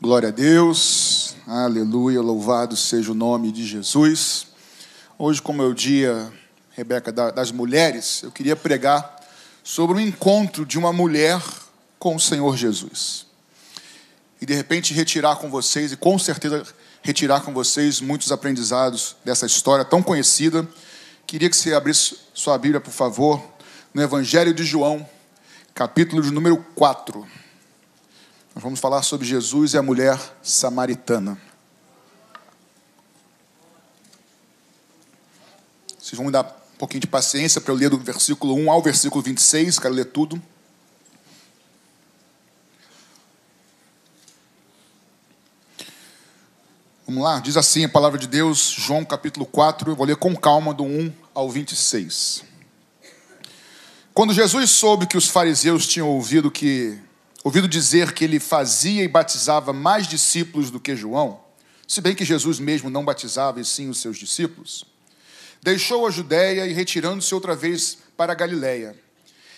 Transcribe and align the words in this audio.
Glória 0.00 0.28
a 0.28 0.30
Deus, 0.30 1.34
aleluia, 1.44 2.22
louvado 2.22 2.76
seja 2.76 3.10
o 3.10 3.16
nome 3.16 3.50
de 3.50 3.66
Jesus. 3.66 4.46
Hoje, 5.18 5.42
como 5.42 5.60
é 5.60 5.66
o 5.66 5.74
dia, 5.74 6.32
Rebeca, 6.70 7.10
das 7.10 7.50
mulheres, 7.50 8.22
eu 8.22 8.30
queria 8.30 8.54
pregar 8.54 9.16
sobre 9.64 9.96
o 9.96 10.00
encontro 10.00 10.64
de 10.64 10.78
uma 10.78 10.92
mulher 10.92 11.42
com 11.98 12.14
o 12.14 12.20
Senhor 12.20 12.56
Jesus. 12.56 13.26
E 14.40 14.46
de 14.46 14.54
repente 14.54 14.94
retirar 14.94 15.34
com 15.34 15.50
vocês, 15.50 15.90
e 15.90 15.96
com 15.96 16.16
certeza 16.16 16.64
retirar 17.02 17.40
com 17.40 17.52
vocês 17.52 18.00
muitos 18.00 18.30
aprendizados 18.30 19.16
dessa 19.24 19.46
história 19.46 19.84
tão 19.84 20.00
conhecida. 20.00 20.64
Queria 21.26 21.50
que 21.50 21.56
você 21.56 21.74
abrisse 21.74 22.18
sua 22.32 22.56
Bíblia, 22.56 22.80
por 22.80 22.92
favor, 22.92 23.42
no 23.92 24.00
Evangelho 24.00 24.54
de 24.54 24.62
João, 24.62 25.04
capítulo 25.74 26.22
de 26.22 26.30
número 26.30 26.64
4. 26.76 27.47
Nós 28.58 28.64
vamos 28.64 28.80
falar 28.80 29.02
sobre 29.02 29.24
Jesus 29.24 29.74
e 29.74 29.78
a 29.78 29.82
mulher 29.82 30.18
samaritana. 30.42 31.40
Vocês 35.96 36.16
vão 36.16 36.26
me 36.26 36.32
dar 36.32 36.42
um 36.74 36.76
pouquinho 36.76 37.02
de 37.02 37.06
paciência 37.06 37.60
para 37.60 37.72
eu 37.72 37.76
ler 37.76 37.88
do 37.88 37.98
versículo 37.98 38.54
1 38.56 38.68
ao 38.68 38.82
versículo 38.82 39.22
26, 39.22 39.78
quero 39.78 39.94
ler 39.94 40.06
tudo. 40.06 40.42
Vamos 47.06 47.22
lá, 47.22 47.38
diz 47.38 47.56
assim 47.56 47.84
a 47.84 47.88
palavra 47.88 48.18
de 48.18 48.26
Deus, 48.26 48.74
João 48.76 49.04
capítulo 49.04 49.46
4, 49.46 49.92
eu 49.92 49.94
vou 49.94 50.04
ler 50.04 50.16
com 50.16 50.34
calma 50.34 50.74
do 50.74 50.82
1 50.82 51.12
ao 51.32 51.48
26. 51.48 52.42
Quando 54.12 54.34
Jesus 54.34 54.68
soube 54.72 55.06
que 55.06 55.16
os 55.16 55.28
fariseus 55.28 55.86
tinham 55.86 56.08
ouvido 56.08 56.50
que 56.50 57.06
ouvido 57.48 57.66
dizer 57.66 58.12
que 58.12 58.24
ele 58.24 58.38
fazia 58.38 59.02
e 59.02 59.08
batizava 59.08 59.72
mais 59.72 60.06
discípulos 60.06 60.70
do 60.70 60.78
que 60.78 60.94
João, 60.94 61.40
se 61.86 62.02
bem 62.02 62.14
que 62.14 62.22
Jesus 62.22 62.58
mesmo 62.58 62.90
não 62.90 63.02
batizava 63.02 63.58
e 63.58 63.64
sim 63.64 63.88
os 63.88 64.02
seus 64.02 64.18
discípulos, 64.18 64.84
deixou 65.62 66.06
a 66.06 66.10
Judéia 66.10 66.66
e 66.66 66.74
retirando-se 66.74 67.34
outra 67.34 67.56
vez 67.56 67.96
para 68.18 68.32
a 68.32 68.36
Galiléia. 68.36 68.94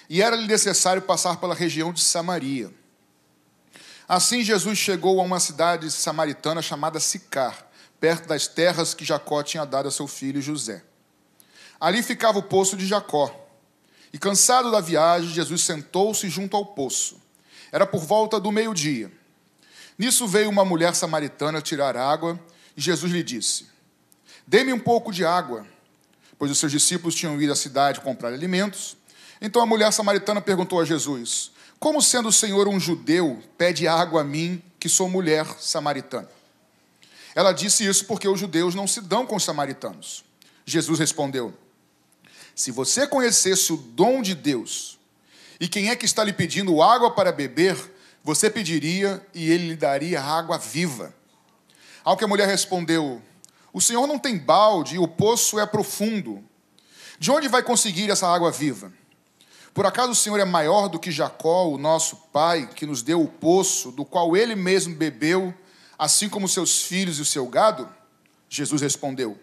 E 0.09 0.23
era-lhe 0.23 0.47
necessário 0.47 1.03
passar 1.03 1.39
pela 1.39 1.53
região 1.53 1.93
de 1.93 2.01
Samaria. 2.01 2.73
Assim 4.09 4.45
Jesus 4.45 4.79
chegou 4.79 5.21
a 5.21 5.25
uma 5.25 5.41
cidade 5.41 5.91
samaritana 5.91 6.63
chamada 6.63 7.01
Sicar, 7.01 7.69
perto 7.99 8.29
das 8.29 8.47
terras 8.47 8.95
que 8.95 9.05
Jacó 9.05 9.43
tinha 9.43 9.65
dado 9.65 9.89
a 9.89 9.91
seu 9.91 10.07
filho 10.07 10.41
José. 10.41 10.85
Ali 11.81 12.05
ficava 12.05 12.39
o 12.39 12.43
poço 12.45 12.77
de 12.77 12.87
Jacó. 12.87 13.49
E 14.13 14.19
cansado 14.19 14.71
da 14.71 14.81
viagem, 14.81 15.31
Jesus 15.31 15.63
sentou-se 15.63 16.29
junto 16.29 16.57
ao 16.57 16.67
poço. 16.67 17.20
Era 17.73 17.87
por 17.87 18.01
volta 18.01 18.41
do 18.41 18.51
meio-dia. 18.51 19.11
Nisso 19.99 20.27
veio 20.27 20.49
uma 20.49 20.65
mulher 20.65 20.95
samaritana 20.95 21.61
tirar 21.61 21.97
água, 21.97 22.39
e 22.77 22.81
Jesus 22.81 23.13
lhe 23.13 23.23
disse: 23.23 23.67
Dê-me 24.47 24.73
um 24.73 24.79
pouco 24.79 25.13
de 25.13 25.25
água, 25.25 25.67
pois 26.39 26.51
os 26.51 26.59
seus 26.59 26.73
discípulos 26.73 27.15
tinham 27.15 27.41
ido 27.41 27.53
à 27.53 27.57
cidade 27.57 28.01
comprar 28.01 28.33
alimentos. 28.33 28.97
Então 29.41 29.63
a 29.63 29.67
mulher 29.67 29.93
samaritana 29.93 30.41
perguntou 30.41 30.81
a 30.81 30.85
Jesus: 30.85 31.53
Como 31.79 32.03
sendo 32.03 32.29
o 32.29 32.33
Senhor 32.33 32.67
um 32.67 32.81
judeu, 32.81 33.43
pede 33.57 33.87
água 33.87 34.23
a 34.23 34.25
mim, 34.25 34.63
que 34.79 34.89
sou 34.89 35.09
mulher 35.09 35.47
samaritana? 35.59 36.29
Ela 37.35 37.53
disse 37.53 37.87
isso 37.87 38.07
porque 38.07 38.29
os 38.29 38.41
judeus 38.41 38.75
não 38.75 38.87
se 38.87 39.01
dão 39.01 39.25
com 39.25 39.37
os 39.37 39.45
samaritanos. 39.45 40.25
Jesus 40.65 40.99
respondeu: 40.99 41.55
Se 42.55 42.71
você 42.71 43.07
conhecesse 43.07 43.73
o 43.73 43.77
dom 43.77 44.23
de 44.23 44.35
Deus, 44.35 44.99
e 45.61 45.69
quem 45.69 45.91
é 45.91 45.97
que 45.97 46.07
está 46.07 46.25
lhe 46.25 46.33
pedindo 46.33 46.81
água 46.83 47.11
para 47.11 47.31
beber? 47.31 47.77
Você 48.25 48.49
pediria 48.49 49.25
e 49.35 49.51
ele 49.51 49.69
lhe 49.69 49.77
daria 49.77 50.23
água 50.23 50.57
viva. 50.57 51.15
Ao 52.03 52.17
que 52.17 52.25
a 52.25 52.29
mulher 52.29 52.49
respondeu: 52.49 53.21
O 53.71 53.81
senhor 53.81 54.07
não 54.07 54.19
tem 54.19 54.39
balde 54.39 54.95
e 54.95 54.99
o 54.99 55.07
poço 55.07 55.61
é 55.61 55.67
profundo. 55.67 56.43
De 57.19 57.31
onde 57.31 57.47
vai 57.47 57.63
conseguir 57.63 58.11
essa 58.11 58.27
água 58.27 58.51
viva? 58.51 58.91
Por 59.75 59.85
acaso 59.85 60.13
o 60.13 60.17
senhor 60.17 60.41
é 60.41 60.45
maior 60.47 60.89
do 60.89 60.99
que 60.99 61.13
Jacó, 61.13 61.69
o 61.69 61.77
nosso 61.77 62.17
pai, 62.33 62.67
que 62.75 62.87
nos 62.87 63.03
deu 63.03 63.21
o 63.23 63.29
poço, 63.29 63.93
do 63.93 64.05
qual 64.05 64.35
ele 64.35 64.55
mesmo 64.55 64.95
bebeu, 64.95 65.55
assim 65.99 66.29
como 66.29 66.49
seus 66.49 66.83
filhos 66.83 67.19
e 67.19 67.23
o 67.23 67.27
seu 67.27 67.47
gado? 67.47 67.87
Jesus 68.49 68.81
respondeu: 68.81 69.39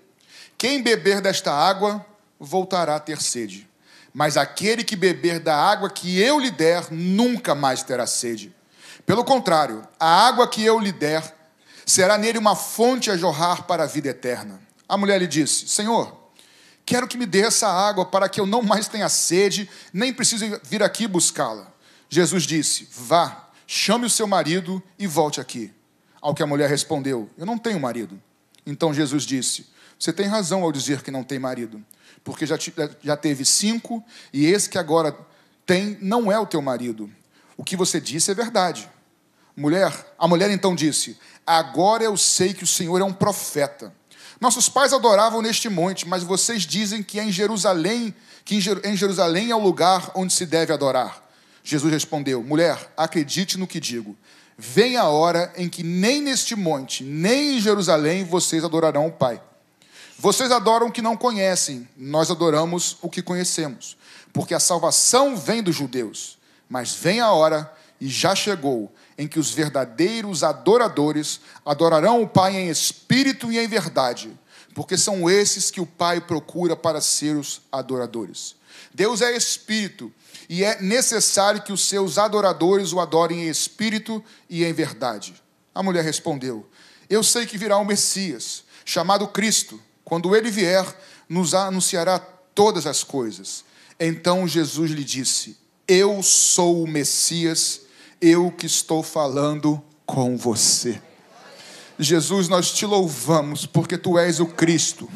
Quem 0.58 0.82
beber 0.82 1.22
desta 1.22 1.54
água 1.54 2.04
voltará 2.40 2.96
a 2.96 3.00
ter 3.00 3.22
sede 3.22 3.68
mas 4.18 4.36
aquele 4.36 4.84
que 4.84 4.96
beber 4.96 5.40
da 5.40 5.56
água 5.56 5.92
que 5.92 6.20
eu 6.20 6.40
lhe 6.40 6.50
der 6.50 6.88
nunca 6.90 7.54
mais 7.54 7.84
terá 7.84 8.08
sede. 8.08 8.52
Pelo 9.06 9.24
contrário, 9.24 9.88
a 10.00 10.26
água 10.26 10.48
que 10.48 10.64
eu 10.64 10.80
lhe 10.80 10.92
der 10.92 11.36
será 11.86 12.18
nele 12.18 12.40
uma 12.40 12.56
fonte 12.56 13.12
a 13.12 13.16
jorrar 13.16 13.68
para 13.68 13.84
a 13.84 13.86
vida 13.86 14.10
eterna. 14.10 14.60
A 14.90 14.98
mulher 14.98 15.20
lhe 15.20 15.28
disse: 15.28 15.68
Senhor, 15.68 16.32
quero 16.84 17.08
que 17.08 17.16
me 17.16 17.28
dê 17.28 17.42
essa 17.42 17.68
água 17.68 18.08
para 18.08 18.28
que 18.28 18.42
eu 18.42 18.48
não 18.48 18.64
mais 18.64 18.88
tenha 18.88 19.08
sede, 19.08 19.70
nem 19.94 20.12
precise 20.12 20.60
vir 20.64 20.82
aqui 20.82 21.08
buscá-la. 21.08 21.72
Jesus 22.10 22.42
disse: 22.42 22.90
Vá, 22.92 23.50
chame 23.68 24.08
o 24.08 24.10
seu 24.10 24.26
marido 24.26 24.82
e 24.98 25.06
volte 25.06 25.40
aqui. 25.40 25.72
Ao 26.20 26.34
que 26.34 26.42
a 26.42 26.48
mulher 26.48 26.72
respondeu: 26.72 27.30
Eu 27.38 27.46
não 27.46 27.56
tenho 27.56 27.80
marido. 27.80 28.20
Então 28.66 28.92
Jesus 28.92 29.28
disse: 29.28 29.68
Você 30.00 30.12
tem 30.12 30.26
razão 30.26 30.64
ao 30.64 30.72
dizer 30.72 31.04
que 31.04 31.12
não 31.12 31.24
tem 31.24 31.38
marido 31.38 31.86
porque 32.28 32.46
já, 32.46 32.58
já 33.02 33.16
teve 33.16 33.46
cinco, 33.46 34.04
e 34.34 34.48
esse 34.48 34.68
que 34.68 34.78
agora 34.78 35.18
tem 35.66 35.98
não 36.02 36.30
é 36.30 36.38
o 36.38 36.46
teu 36.46 36.62
marido. 36.62 37.10
O 37.56 37.64
que 37.64 37.78
você 37.78 38.02
disse 38.02 38.30
é 38.30 38.34
verdade. 38.34 38.90
Mulher, 39.56 39.94
a 40.20 40.28
mulher 40.28 40.52
então 40.52 40.76
disse: 40.76 41.18
Agora 41.46 42.04
eu 42.04 42.18
sei 42.18 42.54
que 42.54 42.66
o 42.66 42.68
Senhor 42.68 43.00
é 43.00 43.04
um 43.06 43.14
profeta. 43.14 43.96
Nossos 44.42 44.68
pais 44.68 44.92
adoravam 44.92 45.42
neste 45.42 45.70
monte, 45.70 46.06
mas 46.06 46.22
vocês 46.22 46.64
dizem 46.64 47.02
que 47.02 47.18
é 47.18 47.24
em 47.24 47.32
Jerusalém, 47.32 48.14
que 48.44 48.58
em 48.84 48.98
Jerusalém 48.98 49.50
é 49.50 49.56
o 49.56 49.64
lugar 49.64 50.12
onde 50.14 50.34
se 50.34 50.46
deve 50.46 50.74
adorar. 50.74 51.26
Jesus 51.64 51.94
respondeu: 51.94 52.44
Mulher, 52.44 52.92
acredite 52.98 53.58
no 53.58 53.66
que 53.66 53.80
digo. 53.80 54.18
Vem 54.58 54.98
a 54.98 55.06
hora 55.06 55.54
em 55.56 55.70
que 55.70 55.82
nem 55.82 56.22
neste 56.22 56.58
monte, 56.58 57.06
nem 57.06 57.56
em 57.56 57.62
Jerusalém 57.62 58.26
vocês 58.26 58.66
adorarão 58.66 59.08
o 59.08 59.12
Pai. 59.14 59.42
Vocês 60.20 60.52
adoram 60.52 60.88
o 60.88 60.92
que 60.92 61.02
não 61.02 61.16
conhecem, 61.16 61.88
nós 61.96 62.32
adoramos 62.32 62.98
o 63.04 63.10
que 63.10 63.22
conhecemos, 63.22 63.96
porque 64.34 64.56
a 64.56 64.60
salvação 64.60 65.38
vem 65.38 65.62
dos 65.62 65.76
judeus. 65.76 66.40
Mas 66.68 66.92
vem 66.92 67.20
a 67.20 67.32
hora, 67.32 67.72
e 68.02 68.08
já 68.08 68.34
chegou, 68.34 68.92
em 69.16 69.28
que 69.28 69.40
os 69.40 69.52
verdadeiros 69.52 70.44
adoradores 70.44 71.40
adorarão 71.64 72.22
o 72.22 72.28
Pai 72.28 72.56
em 72.56 72.68
espírito 72.68 73.52
e 73.52 73.60
em 73.60 73.68
verdade, 73.68 74.36
porque 74.74 74.98
são 74.98 75.30
esses 75.30 75.70
que 75.70 75.80
o 75.80 75.86
Pai 75.86 76.20
procura 76.20 76.76
para 76.76 77.00
ser 77.00 77.36
os 77.36 77.62
adoradores. 77.72 78.56
Deus 78.94 79.22
é 79.22 79.36
espírito, 79.36 80.12
e 80.50 80.64
é 80.64 80.82
necessário 80.82 81.62
que 81.62 81.74
os 81.74 81.88
seus 81.88 82.18
adoradores 82.18 82.92
o 82.92 83.00
adorem 83.00 83.44
em 83.44 83.50
espírito 83.50 84.24
e 84.50 84.64
em 84.66 84.74
verdade. 84.74 85.36
A 85.76 85.84
mulher 85.84 86.04
respondeu: 86.04 86.68
Eu 87.08 87.22
sei 87.22 87.46
que 87.46 87.58
virá 87.58 87.78
o 87.78 87.86
Messias, 87.86 88.64
chamado 88.84 89.28
Cristo. 89.28 89.80
Quando 90.08 90.34
ele 90.34 90.50
vier, 90.50 90.86
nos 91.28 91.54
anunciará 91.54 92.18
todas 92.18 92.88
as 92.88 93.04
coisas. 93.04 93.66
Então 94.00 94.48
Jesus 94.48 94.90
lhe 94.90 95.04
disse: 95.04 95.58
Eu 95.86 96.24
sou 96.24 96.82
o 96.82 96.88
Messias, 96.88 97.82
eu 98.22 98.50
que 98.50 98.66
estou 98.66 99.04
falando 99.04 99.84
com 100.06 100.38
você. 100.38 101.02
Jesus, 102.00 102.48
nós 102.48 102.72
te 102.72 102.86
louvamos 102.86 103.66
porque 103.66 103.98
tu 103.98 104.18
és 104.18 104.40
o 104.40 104.46
Cristo. 104.46 105.10